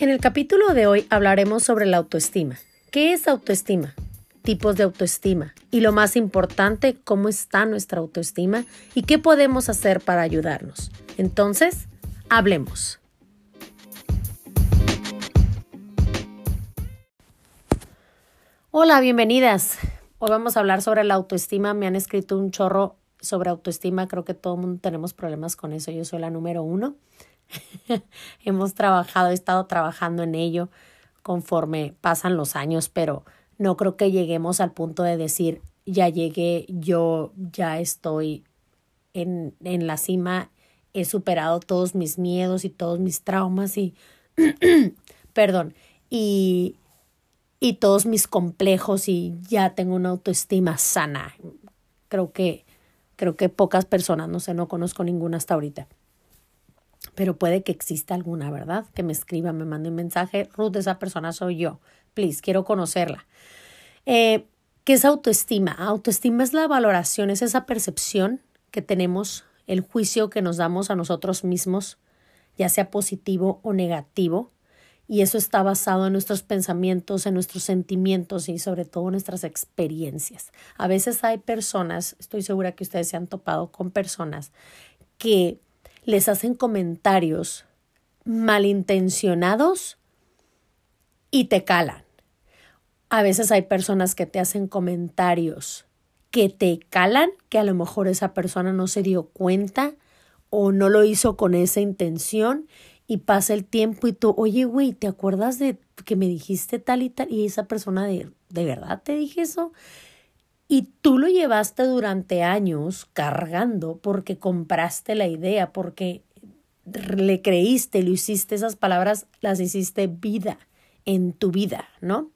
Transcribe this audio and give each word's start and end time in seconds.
En 0.00 0.08
el 0.08 0.18
capítulo 0.18 0.72
de 0.72 0.86
hoy 0.86 1.06
hablaremos 1.10 1.62
sobre 1.62 1.84
la 1.84 1.98
autoestima. 1.98 2.56
¿Qué 2.90 3.12
es 3.12 3.28
autoestima? 3.28 3.94
Tipos 4.40 4.76
de 4.76 4.84
autoestima. 4.84 5.52
Y 5.70 5.80
lo 5.80 5.92
más 5.92 6.16
importante, 6.16 6.96
cómo 7.04 7.28
está 7.28 7.66
nuestra 7.66 8.00
autoestima 8.00 8.64
y 8.94 9.02
qué 9.02 9.18
podemos 9.18 9.68
hacer 9.68 10.00
para 10.00 10.22
ayudarnos. 10.22 10.90
Entonces, 11.18 11.86
hablemos. 12.30 12.98
Hola, 18.70 19.02
bienvenidas. 19.02 19.76
Hoy 20.18 20.30
vamos 20.30 20.56
a 20.56 20.60
hablar 20.60 20.80
sobre 20.80 21.04
la 21.04 21.12
autoestima. 21.12 21.74
Me 21.74 21.86
han 21.86 21.94
escrito 21.94 22.38
un 22.38 22.52
chorro 22.52 22.96
sobre 23.20 23.50
autoestima. 23.50 24.08
Creo 24.08 24.24
que 24.24 24.32
todo 24.32 24.54
el 24.54 24.62
mundo 24.62 24.80
tenemos 24.80 25.12
problemas 25.12 25.56
con 25.56 25.74
eso. 25.74 25.90
Yo 25.90 26.06
soy 26.06 26.20
la 26.20 26.30
número 26.30 26.62
uno. 26.62 26.94
Hemos 28.44 28.74
trabajado, 28.74 29.30
he 29.30 29.34
estado 29.34 29.66
trabajando 29.66 30.22
en 30.22 30.34
ello 30.34 30.70
conforme 31.22 31.94
pasan 32.00 32.36
los 32.36 32.56
años, 32.56 32.88
pero 32.88 33.24
no 33.58 33.76
creo 33.76 33.96
que 33.96 34.10
lleguemos 34.10 34.60
al 34.60 34.72
punto 34.72 35.02
de 35.02 35.16
decir, 35.16 35.60
ya 35.86 36.08
llegué, 36.08 36.66
yo 36.68 37.32
ya 37.36 37.78
estoy 37.78 38.44
en, 39.12 39.54
en 39.62 39.86
la 39.86 39.96
cima, 39.96 40.50
he 40.92 41.04
superado 41.04 41.60
todos 41.60 41.94
mis 41.94 42.18
miedos 42.18 42.64
y 42.64 42.70
todos 42.70 42.98
mis 43.00 43.22
traumas 43.22 43.76
y, 43.76 43.94
perdón, 45.32 45.74
y, 46.08 46.76
y 47.60 47.74
todos 47.74 48.06
mis 48.06 48.26
complejos 48.26 49.08
y 49.08 49.34
ya 49.48 49.74
tengo 49.74 49.94
una 49.94 50.08
autoestima 50.08 50.78
sana. 50.78 51.34
Creo 52.08 52.32
que, 52.32 52.64
creo 53.16 53.36
que 53.36 53.48
pocas 53.48 53.84
personas, 53.84 54.28
no 54.28 54.40
sé, 54.40 54.54
no 54.54 54.68
conozco 54.68 55.04
ninguna 55.04 55.36
hasta 55.36 55.54
ahorita 55.54 55.86
pero 57.14 57.36
puede 57.36 57.62
que 57.62 57.72
exista 57.72 58.14
alguna, 58.14 58.50
¿verdad? 58.50 58.86
Que 58.94 59.02
me 59.02 59.12
escriba, 59.12 59.52
me 59.52 59.64
mande 59.64 59.88
un 59.88 59.94
mensaje, 59.94 60.48
Ruth, 60.54 60.76
esa 60.76 60.98
persona 60.98 61.32
soy 61.32 61.56
yo, 61.56 61.80
please, 62.14 62.40
quiero 62.40 62.64
conocerla. 62.64 63.26
Eh, 64.06 64.46
¿Qué 64.84 64.94
es 64.94 65.04
autoestima? 65.04 65.72
Autoestima 65.72 66.42
es 66.42 66.52
la 66.52 66.66
valoración, 66.66 67.30
es 67.30 67.42
esa 67.42 67.66
percepción 67.66 68.40
que 68.70 68.82
tenemos, 68.82 69.44
el 69.66 69.80
juicio 69.82 70.30
que 70.30 70.42
nos 70.42 70.56
damos 70.56 70.90
a 70.90 70.96
nosotros 70.96 71.44
mismos, 71.44 71.98
ya 72.56 72.68
sea 72.68 72.90
positivo 72.90 73.60
o 73.62 73.72
negativo, 73.72 74.52
y 75.06 75.22
eso 75.22 75.38
está 75.38 75.64
basado 75.64 76.06
en 76.06 76.12
nuestros 76.12 76.42
pensamientos, 76.42 77.26
en 77.26 77.34
nuestros 77.34 77.64
sentimientos 77.64 78.48
y 78.48 78.60
sobre 78.60 78.84
todo 78.84 79.10
nuestras 79.10 79.42
experiencias. 79.42 80.52
A 80.76 80.86
veces 80.86 81.24
hay 81.24 81.38
personas, 81.38 82.14
estoy 82.20 82.42
segura 82.42 82.72
que 82.72 82.84
ustedes 82.84 83.08
se 83.08 83.16
han 83.16 83.26
topado 83.26 83.72
con 83.72 83.90
personas 83.90 84.52
que 85.18 85.60
les 86.10 86.28
hacen 86.28 86.54
comentarios 86.54 87.64
malintencionados 88.24 89.98
y 91.30 91.44
te 91.44 91.64
calan. 91.64 92.04
A 93.08 93.22
veces 93.22 93.50
hay 93.50 93.62
personas 93.62 94.14
que 94.14 94.26
te 94.26 94.38
hacen 94.38 94.68
comentarios 94.68 95.86
que 96.30 96.48
te 96.48 96.80
calan, 96.90 97.30
que 97.48 97.58
a 97.58 97.64
lo 97.64 97.74
mejor 97.74 98.08
esa 98.08 98.34
persona 98.34 98.72
no 98.72 98.86
se 98.86 99.02
dio 99.02 99.24
cuenta 99.24 99.94
o 100.48 100.72
no 100.72 100.88
lo 100.88 101.04
hizo 101.04 101.36
con 101.36 101.54
esa 101.54 101.80
intención 101.80 102.68
y 103.06 103.18
pasa 103.18 103.54
el 103.54 103.64
tiempo 103.64 104.06
y 104.06 104.12
tú, 104.12 104.34
oye, 104.36 104.64
güey, 104.64 104.92
¿te 104.92 105.08
acuerdas 105.08 105.58
de 105.58 105.78
que 106.04 106.14
me 106.14 106.26
dijiste 106.26 106.78
tal 106.78 107.02
y 107.02 107.10
tal? 107.10 107.30
Y 107.32 107.46
esa 107.46 107.64
persona 107.64 108.06
de, 108.06 108.30
¿de 108.48 108.64
verdad 108.64 109.02
te 109.02 109.16
dije 109.16 109.42
eso? 109.42 109.72
Y 110.72 110.82
tú 111.00 111.18
lo 111.18 111.26
llevaste 111.26 111.82
durante 111.82 112.44
años 112.44 113.08
cargando 113.12 113.96
porque 113.96 114.38
compraste 114.38 115.16
la 115.16 115.26
idea, 115.26 115.72
porque 115.72 116.22
le 116.84 117.42
creíste, 117.42 118.04
lo 118.04 118.12
hiciste, 118.12 118.54
esas 118.54 118.76
palabras 118.76 119.26
las 119.40 119.58
hiciste 119.58 120.06
vida 120.06 120.60
en 121.06 121.32
tu 121.32 121.50
vida, 121.50 121.88
¿no? 122.00 122.30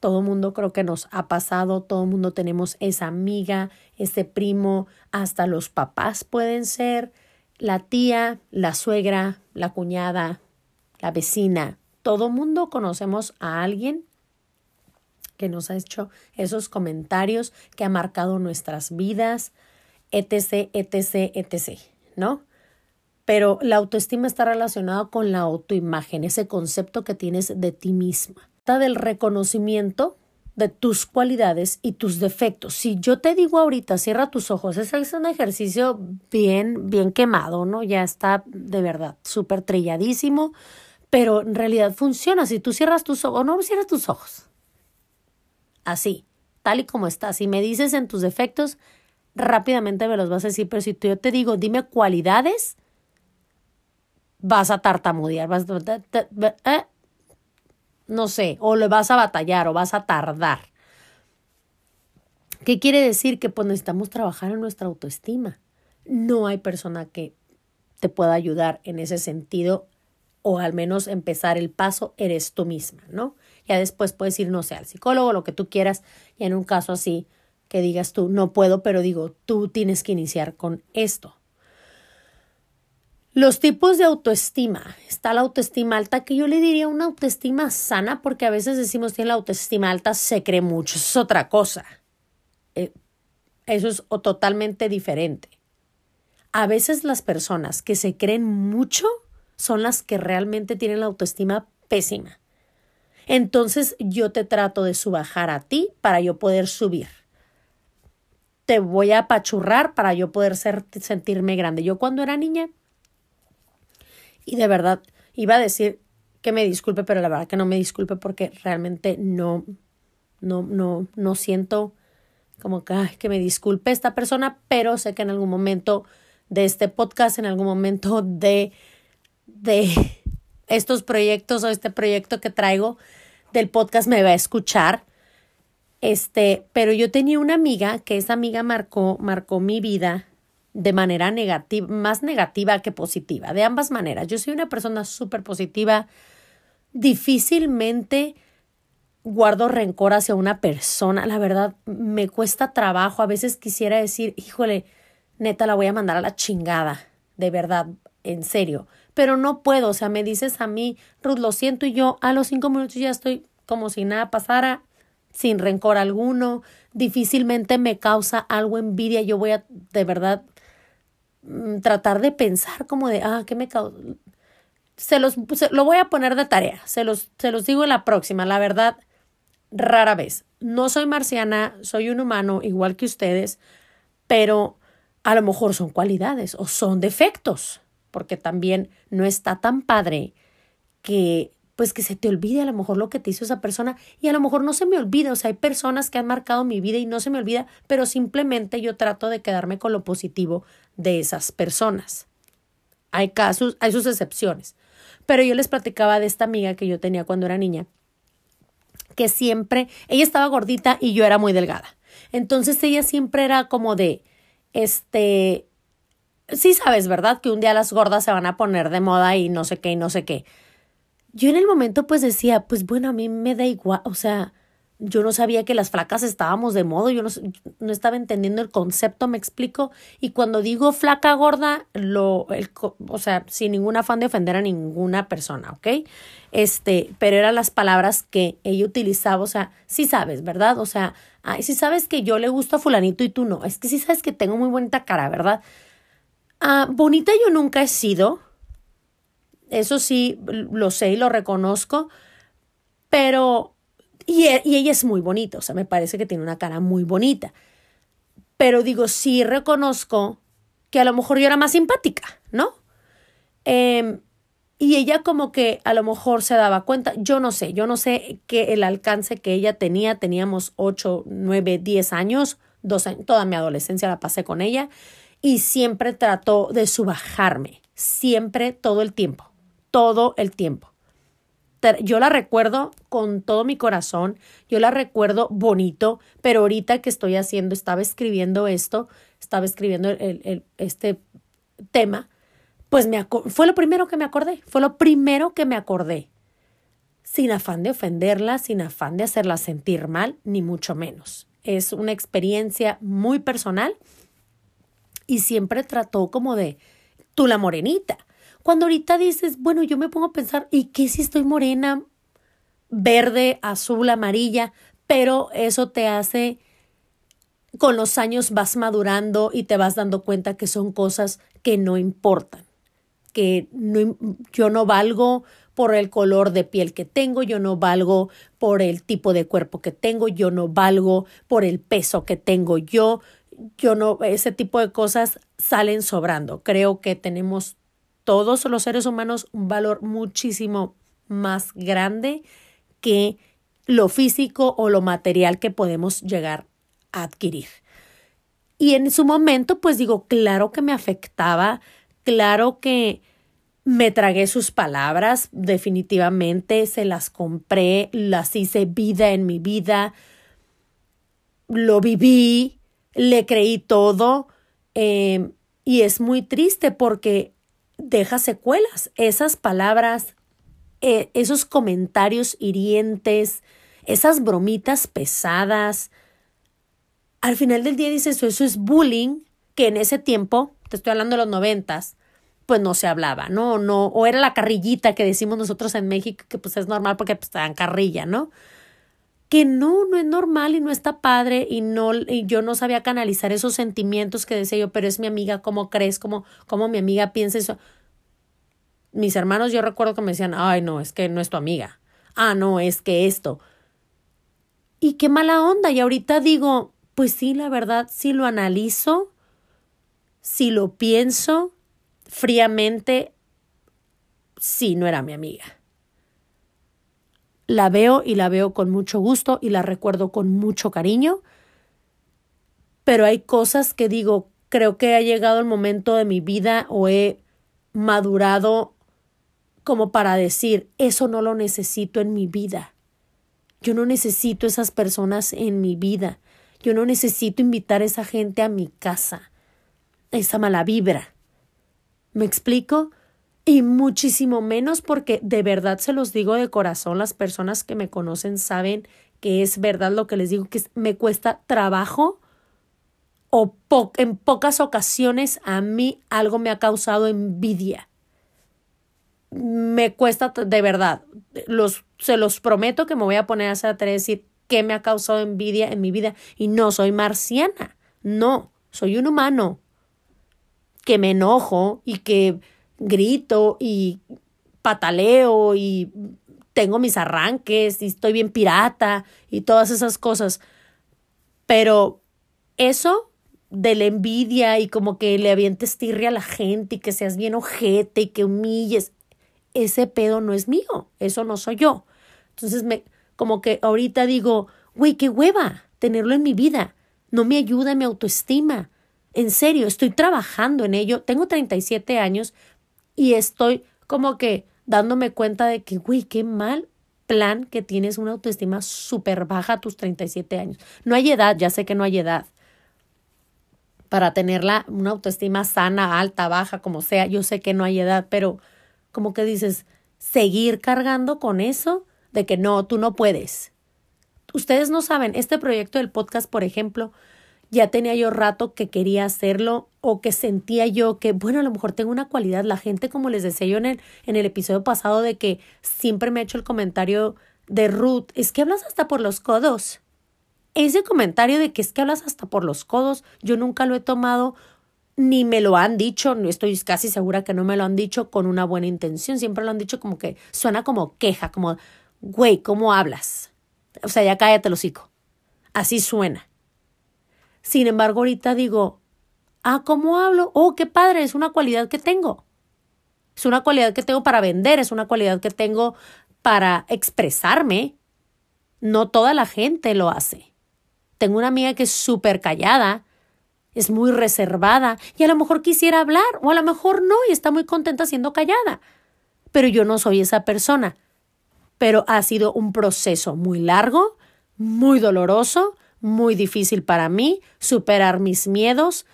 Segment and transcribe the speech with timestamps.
[0.00, 5.46] Todo mundo creo que nos ha pasado, todo mundo tenemos esa amiga, ese primo, hasta
[5.46, 7.12] los papás pueden ser,
[7.56, 10.40] la tía, la suegra, la cuñada,
[10.98, 11.78] la vecina.
[12.02, 14.06] Todo mundo conocemos a alguien
[15.40, 19.52] que nos ha hecho esos comentarios, que ha marcado nuestras vidas,
[20.10, 21.78] etc., etc., etc.,
[22.14, 22.42] ¿no?
[23.24, 28.50] Pero la autoestima está relacionada con la autoimagen, ese concepto que tienes de ti misma.
[28.58, 30.18] Está del reconocimiento
[30.56, 32.74] de tus cualidades y tus defectos.
[32.74, 35.98] Si yo te digo ahorita, cierra tus ojos, ese es un ejercicio
[36.30, 37.82] bien, bien quemado, ¿no?
[37.82, 40.52] Ya está de verdad súper trilladísimo,
[41.08, 42.44] pero en realidad funciona.
[42.44, 44.49] Si tú cierras tus ojos, no cierras tus ojos,
[45.84, 46.24] así,
[46.62, 47.36] tal y como estás.
[47.36, 48.78] Si me dices en tus defectos,
[49.34, 52.76] rápidamente me los vas a decir, pero si yo te digo, dime cualidades,
[54.38, 56.72] vas a tartamudear, vas a...
[56.72, 56.86] ¿eh?
[58.06, 60.70] No sé, o le vas a batallar o vas a tardar.
[62.64, 63.38] ¿Qué quiere decir?
[63.38, 65.60] Que pues necesitamos trabajar en nuestra autoestima.
[66.04, 67.34] No hay persona que
[68.00, 69.86] te pueda ayudar en ese sentido
[70.42, 73.36] o al menos empezar el paso eres tú misma, ¿no?
[73.66, 76.02] Ya después puedes ir, no sé, al psicólogo, lo que tú quieras,
[76.38, 77.26] y en un caso así
[77.68, 81.36] que digas tú, no puedo, pero digo, tú tienes que iniciar con esto.
[83.32, 84.96] Los tipos de autoestima.
[85.08, 89.12] Está la autoestima alta, que yo le diría una autoestima sana, porque a veces decimos
[89.12, 90.96] tiene la autoestima alta, se cree mucho.
[90.96, 91.84] Eso es otra cosa.
[92.74, 92.92] Eh,
[93.66, 95.48] eso es totalmente diferente.
[96.50, 99.06] A veces las personas que se creen mucho
[99.54, 102.39] son las que realmente tienen la autoestima pésima
[103.26, 107.08] entonces yo te trato de subajar a ti para yo poder subir.
[108.66, 111.82] Te voy a apachurrar para yo poder ser, sentirme grande.
[111.82, 112.70] Yo cuando era niña,
[114.44, 115.00] y de verdad
[115.34, 116.00] iba a decir
[116.40, 119.64] que me disculpe, pero la verdad que no me disculpe porque realmente no,
[120.40, 121.94] no, no, no siento
[122.60, 126.04] como que, que me disculpe esta persona, pero sé que en algún momento
[126.48, 128.72] de este podcast, en algún momento de,
[129.46, 129.90] de
[130.66, 132.98] estos proyectos o este proyecto que traigo,
[133.52, 135.04] del podcast me va a escuchar.
[136.00, 140.26] Este, pero yo tenía una amiga que esa amiga marcó, marcó mi vida
[140.72, 144.26] de manera negativa, más negativa que positiva, de ambas maneras.
[144.28, 146.06] Yo soy una persona súper positiva,
[146.92, 148.34] difícilmente
[149.22, 154.86] guardo rencor hacia una persona, la verdad me cuesta trabajo, a veces quisiera decir, híjole,
[155.38, 157.00] neta, la voy a mandar a la chingada,
[157.36, 157.86] de verdad,
[158.24, 158.86] en serio,
[159.20, 162.32] pero no puedo, o sea, me dices a mí, Ruth, lo siento y yo a
[162.32, 164.82] los cinco minutos ya estoy como si nada pasara,
[165.30, 166.62] sin rencor alguno,
[166.94, 170.44] difícilmente me causa algo envidia, yo voy a de verdad
[171.42, 173.94] mm, tratar de pensar como de, ah, ¿qué me causa?
[174.96, 175.36] se los
[175.70, 178.58] lo voy a poner de tarea, se los, se los digo en la próxima, la
[178.58, 178.96] verdad,
[179.70, 180.46] rara vez.
[180.60, 183.58] No soy marciana, soy un humano igual que ustedes,
[184.26, 184.78] pero
[185.24, 190.34] a lo mejor son cualidades o son defectos, porque también no está tan padre
[191.02, 193.96] que pues que se te olvide a lo mejor lo que te hizo esa persona
[194.20, 196.62] y a lo mejor no se me olvida, o sea, hay personas que han marcado
[196.62, 200.04] mi vida y no se me olvida, pero simplemente yo trato de quedarme con lo
[200.04, 200.62] positivo
[200.98, 202.26] de esas personas.
[203.12, 204.76] Hay casos, hay sus excepciones.
[205.24, 207.86] Pero yo les platicaba de esta amiga que yo tenía cuando era niña,
[209.14, 211.96] que siempre, ella estaba gordita y yo era muy delgada.
[212.30, 214.22] Entonces ella siempre era como de,
[214.74, 215.66] este,
[216.52, 217.40] sí sabes, ¿verdad?
[217.40, 219.90] Que un día las gordas se van a poner de moda y no sé qué
[219.92, 220.44] y no sé qué.
[221.32, 224.52] Yo en el momento pues decía, pues bueno, a mí me da igual, o sea,
[225.00, 227.30] yo no sabía que las flacas estábamos de modo, yo no,
[227.78, 229.90] no, estaba entendiendo el concepto, me explico.
[230.20, 232.70] Y cuando digo flaca gorda, lo, el,
[233.08, 236.06] o sea, sin ningún afán de ofender a ninguna persona, ¿ok?
[236.52, 240.78] Este, pero eran las palabras que ella utilizaba, o sea, sí sabes, ¿verdad?
[240.78, 243.78] O sea, ay, sí sabes que yo le gusto a fulanito y tú no, es
[243.78, 245.62] que sí sabes que tengo muy bonita cara, ¿verdad?
[246.60, 248.40] Ah, bonita yo nunca he sido,
[249.70, 252.10] eso sí lo sé y lo reconozco,
[253.08, 253.74] pero
[254.26, 256.80] y, e, y, ella es muy bonita, o sea, me parece que tiene una cara
[256.80, 257.52] muy bonita.
[258.56, 260.38] Pero digo, sí reconozco
[260.90, 262.74] que a lo mejor yo era más simpática, ¿no?
[263.64, 264.20] Eh,
[264.78, 267.96] y ella como que a lo mejor se daba cuenta, yo no sé, yo no
[267.96, 273.44] sé qué el alcance que ella tenía, teníamos 8, 9, 10 años, dos años, toda
[273.44, 274.88] mi adolescencia la pasé con ella
[275.42, 279.50] y siempre trató de subajarme, siempre, todo el tiempo,
[279.90, 280.90] todo el tiempo
[282.02, 284.38] yo la recuerdo con todo mi corazón,
[284.68, 289.08] yo la recuerdo bonito, pero ahorita que estoy haciendo, estaba escribiendo esto,
[289.40, 291.20] estaba escribiendo el, el, este
[291.90, 292.28] tema,
[292.88, 296.28] pues me fue lo primero que me acordé, fue lo primero que me acordé,
[297.22, 301.46] sin afán de ofenderla, sin afán de hacerla sentir mal, ni mucho menos.
[301.62, 303.94] Es una experiencia muy personal
[305.30, 306.76] y siempre trató como de
[307.34, 308.18] tú la morenita
[308.62, 312.02] cuando ahorita dices, bueno, yo me pongo a pensar, ¿y qué si estoy morena,
[312.90, 314.72] verde, azul, amarilla?
[315.06, 316.58] Pero eso te hace,
[317.78, 321.96] con los años vas madurando y te vas dando cuenta que son cosas que no
[321.96, 322.64] importan,
[323.32, 324.16] que no,
[324.52, 325.44] yo no valgo
[325.74, 328.28] por el color de piel que tengo, yo no valgo
[328.58, 332.76] por el tipo de cuerpo que tengo, yo no valgo por el peso que tengo
[332.76, 333.22] yo,
[333.78, 336.62] yo no, ese tipo de cosas salen sobrando.
[336.62, 337.76] Creo que tenemos
[338.24, 340.94] todos los seres humanos un valor muchísimo
[341.28, 342.42] más grande
[343.00, 343.38] que
[343.86, 346.66] lo físico o lo material que podemos llegar
[347.12, 347.66] a adquirir.
[348.78, 351.80] Y en su momento, pues digo, claro que me afectaba,
[352.24, 353.20] claro que
[353.84, 360.14] me tragué sus palabras, definitivamente se las compré, las hice vida en mi vida,
[361.68, 362.79] lo viví,
[363.20, 364.48] le creí todo,
[364.94, 365.50] eh,
[365.84, 367.52] y es muy triste porque
[367.98, 369.10] deja secuelas.
[369.14, 370.36] Esas palabras,
[371.02, 373.62] eh, esos comentarios hirientes,
[374.06, 376.10] esas bromitas pesadas.
[377.42, 379.42] Al final del día dices, eso es bullying,
[379.74, 382.16] que en ese tiempo, te estoy hablando de los noventas,
[382.64, 383.76] pues no se hablaba, ¿no?
[383.76, 387.36] no o era la carrillita que decimos nosotros en México, que pues es normal porque
[387.36, 388.50] pues te dan carrilla, ¿no?
[389.50, 393.02] Que no, no es normal y no está padre y no, y yo no sabía
[393.02, 396.20] canalizar esos sentimientos que decía yo, pero es mi amiga, ¿cómo crees?
[396.20, 397.76] ¿Cómo, cómo mi amiga piensa eso?
[399.10, 401.98] Mis hermanos yo recuerdo que me decían, ay, no, es que no es tu amiga.
[402.36, 403.58] Ah, no, es que esto.
[405.00, 405.90] Y qué mala onda.
[405.90, 409.32] Y ahorita digo, pues sí, la verdad, si lo analizo,
[410.42, 411.74] si lo pienso
[412.24, 413.32] fríamente,
[414.58, 415.79] sí, no era mi amiga
[417.70, 421.40] la veo y la veo con mucho gusto y la recuerdo con mucho cariño,
[423.04, 427.06] pero hay cosas que digo, creo que ha llegado el momento de mi vida o
[427.06, 427.38] he
[427.92, 428.94] madurado
[429.84, 432.92] como para decir, eso no lo necesito en mi vida.
[433.80, 436.40] Yo no necesito esas personas en mi vida.
[436.82, 439.52] Yo no necesito invitar a esa gente a mi casa.
[440.32, 441.34] Esa mala vibra.
[442.32, 443.12] ¿Me explico?
[443.70, 448.10] Y muchísimo menos porque de verdad se los digo de corazón, las personas que me
[448.10, 449.06] conocen saben
[449.38, 452.40] que es verdad lo que les digo, que me cuesta trabajo
[453.50, 453.76] o
[454.16, 458.08] en pocas ocasiones a mí algo me ha causado envidia.
[459.52, 461.22] Me cuesta de verdad,
[461.68, 465.02] los, se los prometo que me voy a poner a hacer decir que me ha
[465.02, 469.78] causado envidia en mi vida y no soy marciana, no, soy un humano
[471.04, 472.58] que me enojo y que
[473.00, 474.20] grito y
[474.82, 476.12] pataleo y
[476.72, 480.60] tengo mis arranques y estoy bien pirata y todas esas cosas.
[481.66, 482.22] Pero
[482.76, 483.32] eso
[483.70, 487.36] de la envidia y como que le avientes tirria a la gente y que seas
[487.36, 489.12] bien ojete y que humilles,
[489.74, 492.04] ese pedo no es mío, eso no soy yo.
[492.50, 493.04] Entonces me
[493.36, 496.94] como que ahorita digo, güey, qué hueva tenerlo en mi vida.
[497.30, 498.90] No me ayuda mi autoestima.
[499.32, 501.22] En serio, estoy trabajando en ello.
[501.22, 502.52] Tengo 37 años
[503.20, 506.88] y estoy como que dándome cuenta de que, güey, qué mal
[507.26, 510.78] plan que tienes una autoestima súper baja a tus 37 años.
[511.04, 512.46] No hay edad, ya sé que no hay edad
[514.08, 517.26] para tenerla una autoestima sana, alta, baja, como sea.
[517.26, 518.58] Yo sé que no hay edad, pero
[519.12, 519.84] como que dices,
[520.16, 523.74] seguir cargando con eso de que no, tú no puedes.
[524.54, 527.12] Ustedes no saben, este proyecto del podcast, por ejemplo,
[527.70, 531.70] ya tenía yo rato que quería hacerlo o que sentía yo que, bueno, a lo
[531.70, 532.64] mejor tengo una cualidad.
[532.64, 536.30] La gente, como les decía yo en el, en el episodio pasado, de que siempre
[536.30, 537.36] me ha hecho el comentario
[537.68, 540.00] de Ruth, es que hablas hasta por los codos.
[540.74, 544.00] Ese comentario de que es que hablas hasta por los codos, yo nunca lo he
[544.00, 544.54] tomado
[545.16, 548.46] ni me lo han dicho, estoy casi segura que no me lo han dicho con
[548.46, 551.76] una buena intención, siempre lo han dicho como que suena como queja, como,
[552.22, 553.50] güey, ¿cómo hablas?
[554.02, 555.10] O sea, ya cállate el hocico.
[555.74, 556.49] Así suena.
[557.70, 558.98] Sin embargo, ahorita digo,
[559.62, 560.50] ah, ¿cómo hablo?
[560.54, 562.42] Oh, qué padre, es una cualidad que tengo.
[563.36, 565.94] Es una cualidad que tengo para vender, es una cualidad que tengo
[566.42, 567.94] para expresarme.
[568.80, 570.52] No toda la gente lo hace.
[571.16, 573.04] Tengo una amiga que es súper callada,
[573.76, 577.32] es muy reservada y a lo mejor quisiera hablar o a lo mejor no y
[577.32, 578.80] está muy contenta siendo callada.
[579.52, 580.96] Pero yo no soy esa persona.
[581.78, 584.16] Pero ha sido un proceso muy largo,
[584.56, 589.06] muy doloroso, muy difícil para mí superar mis miedos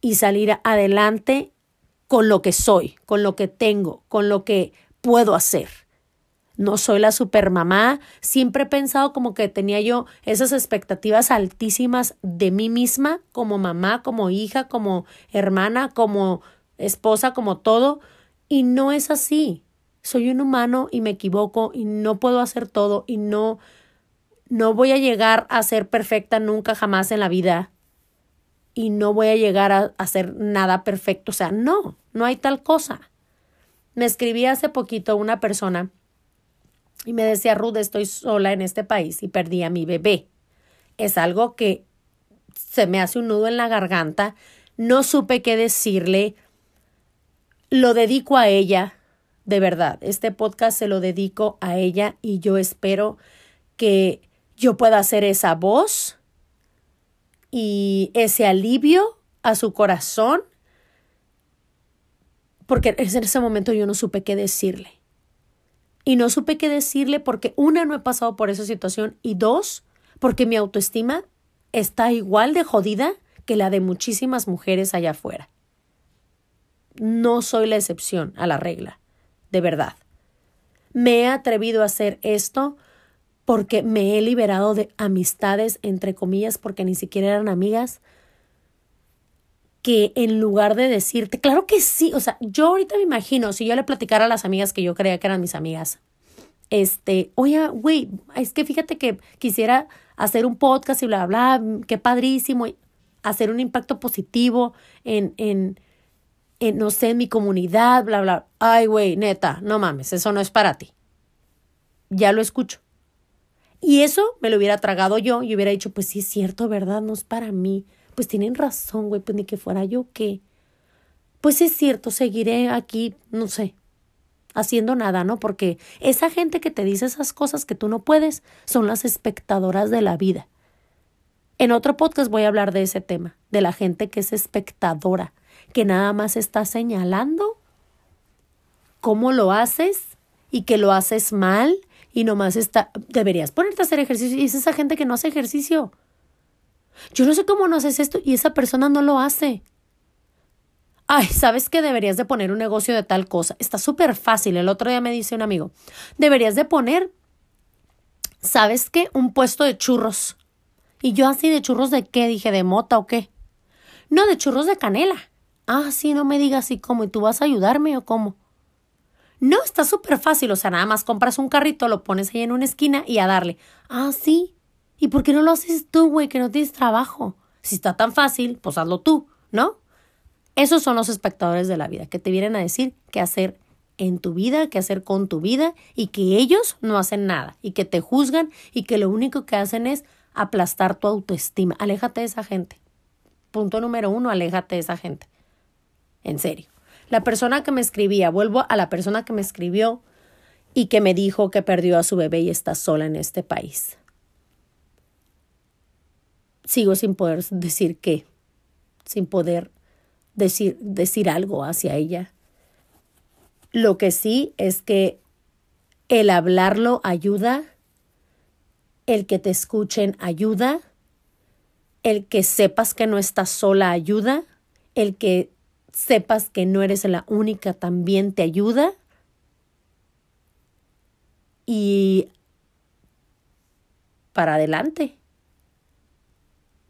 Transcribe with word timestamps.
y 0.00 0.14
salir 0.14 0.58
adelante 0.64 1.52
con 2.08 2.28
lo 2.28 2.42
que 2.42 2.52
soy, 2.52 2.96
con 3.06 3.22
lo 3.22 3.36
que 3.36 3.48
tengo, 3.48 4.02
con 4.08 4.28
lo 4.28 4.44
que 4.44 4.72
puedo 5.00 5.34
hacer. 5.34 5.68
No 6.56 6.76
soy 6.76 6.98
la 6.98 7.12
supermamá, 7.12 8.00
siempre 8.20 8.64
he 8.64 8.66
pensado 8.66 9.12
como 9.12 9.32
que 9.32 9.48
tenía 9.48 9.80
yo 9.80 10.06
esas 10.24 10.52
expectativas 10.52 11.30
altísimas 11.30 12.16
de 12.20 12.50
mí 12.50 12.68
misma 12.68 13.20
como 13.32 13.56
mamá, 13.56 14.02
como 14.02 14.28
hija, 14.28 14.68
como 14.68 15.06
hermana, 15.32 15.88
como 15.88 16.42
esposa, 16.76 17.32
como 17.32 17.58
todo, 17.58 18.00
y 18.48 18.62
no 18.62 18.92
es 18.92 19.10
así. 19.10 19.62
Soy 20.02 20.30
un 20.30 20.40
humano 20.40 20.88
y 20.90 21.00
me 21.00 21.10
equivoco 21.10 21.70
y 21.72 21.84
no 21.84 22.20
puedo 22.20 22.40
hacer 22.40 22.66
todo 22.66 23.04
y 23.06 23.16
no 23.16 23.58
no 24.50 24.74
voy 24.74 24.92
a 24.92 24.98
llegar 24.98 25.46
a 25.48 25.62
ser 25.62 25.88
perfecta 25.88 26.40
nunca 26.40 26.74
jamás 26.74 27.12
en 27.12 27.20
la 27.20 27.28
vida 27.28 27.70
y 28.74 28.90
no 28.90 29.14
voy 29.14 29.28
a 29.28 29.36
llegar 29.36 29.72
a 29.72 29.94
hacer 29.96 30.34
nada 30.34 30.84
perfecto. 30.84 31.30
O 31.30 31.32
sea, 31.32 31.52
no, 31.52 31.96
no 32.12 32.24
hay 32.24 32.36
tal 32.36 32.62
cosa. 32.62 33.00
Me 33.94 34.04
escribí 34.04 34.46
hace 34.46 34.68
poquito 34.68 35.16
una 35.16 35.38
persona 35.40 35.90
y 37.04 37.12
me 37.12 37.22
decía, 37.22 37.54
Ruth, 37.54 37.76
estoy 37.76 38.06
sola 38.06 38.52
en 38.52 38.60
este 38.60 38.82
país 38.82 39.22
y 39.22 39.28
perdí 39.28 39.62
a 39.62 39.70
mi 39.70 39.86
bebé. 39.86 40.26
Es 40.98 41.16
algo 41.16 41.54
que 41.54 41.84
se 42.54 42.86
me 42.86 43.00
hace 43.00 43.20
un 43.20 43.28
nudo 43.28 43.46
en 43.46 43.56
la 43.56 43.68
garganta. 43.68 44.34
No 44.76 45.04
supe 45.04 45.42
qué 45.42 45.56
decirle. 45.56 46.34
Lo 47.70 47.94
dedico 47.94 48.36
a 48.36 48.48
ella, 48.48 48.94
de 49.44 49.60
verdad. 49.60 49.98
Este 50.00 50.32
podcast 50.32 50.76
se 50.76 50.88
lo 50.88 50.98
dedico 50.98 51.56
a 51.60 51.78
ella 51.78 52.16
y 52.20 52.40
yo 52.40 52.58
espero 52.58 53.16
que 53.76 54.28
yo 54.60 54.76
pueda 54.76 54.98
hacer 54.98 55.24
esa 55.24 55.54
voz 55.54 56.18
y 57.50 58.10
ese 58.14 58.46
alivio 58.46 59.18
a 59.42 59.54
su 59.54 59.72
corazón, 59.72 60.42
porque 62.66 62.94
en 62.96 63.24
ese 63.24 63.40
momento 63.40 63.72
yo 63.72 63.86
no 63.86 63.94
supe 63.94 64.22
qué 64.22 64.36
decirle. 64.36 65.00
Y 66.04 66.16
no 66.16 66.28
supe 66.30 66.58
qué 66.58 66.68
decirle 66.68 67.20
porque 67.20 67.54
una, 67.56 67.84
no 67.84 67.94
he 67.94 68.00
pasado 68.00 68.36
por 68.36 68.50
esa 68.50 68.64
situación 68.64 69.16
y 69.22 69.34
dos, 69.34 69.82
porque 70.18 70.46
mi 70.46 70.56
autoestima 70.56 71.24
está 71.72 72.12
igual 72.12 72.52
de 72.52 72.62
jodida 72.62 73.14
que 73.46 73.56
la 73.56 73.70
de 73.70 73.80
muchísimas 73.80 74.46
mujeres 74.46 74.94
allá 74.94 75.12
afuera. 75.12 75.48
No 76.96 77.40
soy 77.40 77.66
la 77.66 77.76
excepción 77.76 78.34
a 78.36 78.46
la 78.46 78.58
regla, 78.58 79.00
de 79.50 79.60
verdad. 79.62 79.96
Me 80.92 81.20
he 81.20 81.28
atrevido 81.28 81.82
a 81.82 81.86
hacer 81.86 82.18
esto 82.22 82.76
porque 83.50 83.82
me 83.82 84.16
he 84.16 84.22
liberado 84.22 84.76
de 84.76 84.90
amistades, 84.96 85.80
entre 85.82 86.14
comillas, 86.14 86.56
porque 86.56 86.84
ni 86.84 86.94
siquiera 86.94 87.30
eran 87.30 87.48
amigas, 87.48 88.00
que 89.82 90.12
en 90.14 90.38
lugar 90.38 90.76
de 90.76 90.86
decirte, 90.86 91.40
claro 91.40 91.66
que 91.66 91.80
sí, 91.80 92.12
o 92.14 92.20
sea, 92.20 92.36
yo 92.38 92.68
ahorita 92.68 92.94
me 92.94 93.02
imagino, 93.02 93.52
si 93.52 93.66
yo 93.66 93.74
le 93.74 93.82
platicara 93.82 94.26
a 94.26 94.28
las 94.28 94.44
amigas 94.44 94.72
que 94.72 94.84
yo 94.84 94.94
creía 94.94 95.18
que 95.18 95.26
eran 95.26 95.40
mis 95.40 95.56
amigas, 95.56 95.98
este, 96.70 97.32
oye, 97.34 97.66
güey, 97.70 98.10
es 98.36 98.52
que 98.52 98.64
fíjate 98.64 98.98
que 98.98 99.18
quisiera 99.40 99.88
hacer 100.14 100.46
un 100.46 100.54
podcast 100.54 101.02
y 101.02 101.06
bla, 101.06 101.26
bla, 101.26 101.58
bla, 101.58 101.80
qué 101.88 101.98
padrísimo, 101.98 102.66
hacer 103.24 103.50
un 103.50 103.58
impacto 103.58 103.98
positivo 103.98 104.74
en, 105.02 105.34
en, 105.38 105.80
en, 106.60 106.78
no 106.78 106.92
sé, 106.92 107.10
en 107.10 107.16
mi 107.16 107.28
comunidad, 107.28 108.04
bla, 108.04 108.20
bla. 108.20 108.46
Ay, 108.60 108.86
güey, 108.86 109.16
neta, 109.16 109.58
no 109.60 109.80
mames, 109.80 110.12
eso 110.12 110.30
no 110.30 110.38
es 110.38 110.52
para 110.52 110.74
ti. 110.74 110.92
Ya 112.10 112.30
lo 112.30 112.40
escucho. 112.40 112.78
Y 113.80 114.02
eso 114.02 114.22
me 114.40 114.50
lo 114.50 114.56
hubiera 114.56 114.78
tragado 114.78 115.18
yo 115.18 115.42
y 115.42 115.54
hubiera 115.54 115.70
dicho, 115.70 115.90
pues 115.90 116.08
sí 116.08 116.20
es 116.20 116.26
cierto, 116.26 116.68
¿verdad? 116.68 117.00
No 117.00 117.12
es 117.12 117.24
para 117.24 117.50
mí. 117.50 117.86
Pues 118.14 118.28
tienen 118.28 118.54
razón, 118.54 119.08
güey, 119.08 119.20
pues 119.20 119.34
ni 119.34 119.44
que 119.44 119.56
fuera 119.56 119.84
yo 119.84 120.06
qué. 120.12 120.40
Pues 121.40 121.60
es 121.62 121.74
cierto, 121.74 122.10
seguiré 122.10 122.68
aquí, 122.68 123.14
no 123.30 123.48
sé, 123.48 123.74
haciendo 124.54 124.94
nada, 124.94 125.24
¿no? 125.24 125.38
Porque 125.38 125.78
esa 126.00 126.28
gente 126.28 126.60
que 126.60 126.70
te 126.70 126.84
dice 126.84 127.06
esas 127.06 127.32
cosas 127.32 127.64
que 127.64 127.74
tú 127.74 127.88
no 127.88 128.00
puedes 128.00 128.42
son 128.66 128.86
las 128.86 129.06
espectadoras 129.06 129.90
de 129.90 130.02
la 130.02 130.18
vida. 130.18 130.48
En 131.58 131.72
otro 131.72 131.96
podcast 131.96 132.30
voy 132.30 132.42
a 132.42 132.48
hablar 132.48 132.72
de 132.72 132.82
ese 132.82 133.00
tema, 133.00 133.36
de 133.50 133.60
la 133.62 133.72
gente 133.72 134.10
que 134.10 134.20
es 134.20 134.32
espectadora, 134.32 135.32
que 135.72 135.84
nada 135.84 136.12
más 136.12 136.36
está 136.36 136.64
señalando 136.64 137.58
cómo 139.00 139.32
lo 139.32 139.52
haces 139.52 140.02
y 140.50 140.62
que 140.62 140.78
lo 140.78 140.92
haces 140.92 141.32
mal 141.32 141.76
y 142.12 142.24
nomás 142.24 142.56
está, 142.56 142.90
deberías 143.08 143.52
ponerte 143.52 143.82
a 143.82 143.84
hacer 143.84 144.00
ejercicio 144.00 144.38
y 144.38 144.44
es 144.44 144.54
esa 144.54 144.72
gente 144.72 144.96
que 144.96 145.04
no 145.04 145.14
hace 145.14 145.28
ejercicio. 145.28 145.92
Yo 147.14 147.24
no 147.24 147.34
sé 147.34 147.44
cómo 147.44 147.68
no 147.68 147.76
haces 147.76 148.00
esto 148.00 148.20
y 148.24 148.34
esa 148.34 148.52
persona 148.52 148.88
no 148.88 149.02
lo 149.02 149.18
hace. 149.18 149.62
Ay, 151.06 151.26
¿sabes 151.26 151.68
que 151.68 151.82
deberías 151.82 152.16
de 152.16 152.24
poner 152.24 152.52
un 152.52 152.58
negocio 152.58 152.94
de 152.94 153.02
tal 153.02 153.26
cosa? 153.26 153.56
Está 153.58 153.78
súper 153.78 154.14
fácil. 154.14 154.56
El 154.56 154.68
otro 154.68 154.90
día 154.90 155.00
me 155.00 155.10
dice 155.10 155.34
un 155.34 155.42
amigo, 155.42 155.72
deberías 156.18 156.54
de 156.54 156.64
poner, 156.64 157.12
¿sabes 158.40 158.90
qué? 158.90 159.08
Un 159.12 159.32
puesto 159.32 159.64
de 159.64 159.76
churros. 159.76 160.36
Y 161.02 161.12
yo 161.12 161.28
así 161.28 161.48
de 161.48 161.62
churros 161.62 161.90
de 161.90 162.04
qué? 162.04 162.28
Dije, 162.28 162.52
¿de 162.52 162.62
mota 162.62 162.98
o 162.98 163.06
qué? 163.06 163.30
No, 164.08 164.26
de 164.26 164.36
churros 164.36 164.66
de 164.66 164.76
canela. 164.76 165.16
Ah, 165.66 165.90
sí, 165.90 166.14
no 166.14 166.24
me 166.24 166.38
digas 166.38 166.66
así 166.66 166.78
cómo. 166.78 167.04
¿Y 167.04 167.08
tú 167.08 167.22
vas 167.22 167.42
a 167.42 167.46
ayudarme 167.46 167.96
o 167.96 168.04
cómo? 168.04 168.36
No, 169.40 169.62
está 169.64 169.84
súper 169.84 170.18
fácil, 170.18 170.50
o 170.50 170.56
sea, 170.56 170.70
nada 170.70 170.86
más 170.86 171.02
compras 171.02 171.38
un 171.38 171.48
carrito, 171.48 171.88
lo 171.88 172.04
pones 172.04 172.34
ahí 172.34 172.42
en 172.42 172.52
una 172.52 172.66
esquina 172.66 173.04
y 173.06 173.18
a 173.18 173.26
darle. 173.26 173.56
Ah, 173.88 174.12
sí. 174.12 174.54
¿Y 174.98 175.08
por 175.08 175.22
qué 175.22 175.32
no 175.32 175.40
lo 175.40 175.50
haces 175.50 175.86
tú, 175.90 176.10
güey, 176.10 176.28
que 176.28 176.38
no 176.38 176.50
tienes 176.50 176.72
trabajo? 176.72 177.34
Si 177.62 177.74
está 177.74 177.96
tan 177.96 178.12
fácil, 178.12 178.58
pues 178.60 178.76
hazlo 178.76 179.00
tú, 179.00 179.26
¿no? 179.50 179.78
Esos 180.56 180.82
son 180.82 180.94
los 180.94 181.08
espectadores 181.08 181.68
de 181.68 181.78
la 181.78 181.88
vida, 181.88 182.04
que 182.04 182.18
te 182.18 182.30
vienen 182.30 182.54
a 182.54 182.58
decir 182.58 182.94
qué 183.10 183.20
hacer 183.20 183.58
en 183.96 184.18
tu 184.18 184.34
vida, 184.34 184.68
qué 184.68 184.78
hacer 184.78 185.04
con 185.04 185.28
tu 185.28 185.40
vida 185.40 185.74
y 185.94 186.08
que 186.08 186.36
ellos 186.36 186.76
no 186.82 186.98
hacen 186.98 187.26
nada 187.26 187.56
y 187.62 187.72
que 187.72 187.84
te 187.84 188.00
juzgan 188.00 188.50
y 188.72 188.82
que 188.84 188.98
lo 188.98 189.08
único 189.08 189.46
que 189.46 189.56
hacen 189.56 189.86
es 189.86 190.04
aplastar 190.34 190.96
tu 190.96 191.06
autoestima. 191.06 191.76
Aléjate 191.78 192.20
de 192.20 192.26
esa 192.26 192.44
gente. 192.44 192.78
Punto 193.50 193.80
número 193.80 194.10
uno, 194.10 194.30
aléjate 194.30 194.76
de 194.76 194.80
esa 194.80 194.96
gente. 194.96 195.28
En 196.24 196.38
serio. 196.38 196.69
La 197.10 197.24
persona 197.24 197.64
que 197.64 197.72
me 197.72 197.80
escribía, 197.80 198.30
vuelvo 198.30 198.64
a 198.68 198.76
la 198.76 198.88
persona 198.88 199.24
que 199.24 199.32
me 199.32 199.40
escribió 199.40 200.00
y 200.74 200.86
que 200.86 201.00
me 201.00 201.12
dijo 201.12 201.50
que 201.50 201.62
perdió 201.62 201.98
a 201.98 202.04
su 202.04 202.16
bebé 202.16 202.40
y 202.40 202.50
está 202.50 202.76
sola 202.76 203.04
en 203.04 203.16
este 203.16 203.42
país. 203.42 203.98
Sigo 206.64 206.94
sin 206.94 207.16
poder 207.16 207.44
decir 207.50 207.98
qué, 207.98 208.24
sin 209.04 209.26
poder 209.26 209.72
decir, 210.36 210.78
decir 210.80 211.28
algo 211.28 211.64
hacia 211.64 211.96
ella. 211.96 212.32
Lo 213.72 213.98
que 213.98 214.12
sí 214.12 214.54
es 214.56 214.80
que 214.80 215.18
el 216.08 216.30
hablarlo 216.30 217.00
ayuda, 217.02 217.64
el 219.06 219.26
que 219.26 219.40
te 219.40 219.50
escuchen 219.50 220.16
ayuda, 220.20 220.80
el 222.04 222.26
que 222.26 222.44
sepas 222.44 222.94
que 222.94 223.08
no 223.08 223.18
estás 223.18 223.50
sola 223.50 223.90
ayuda, 223.90 224.44
el 224.94 225.16
que 225.16 225.50
sepas 225.92 226.50
que 226.50 226.66
no 226.66 226.82
eres 226.82 227.04
la 227.04 227.24
única 227.28 227.72
también 227.72 228.32
te 228.32 228.42
ayuda. 228.42 228.92
Y 231.66 232.28
para 234.32 234.54
adelante, 234.54 235.16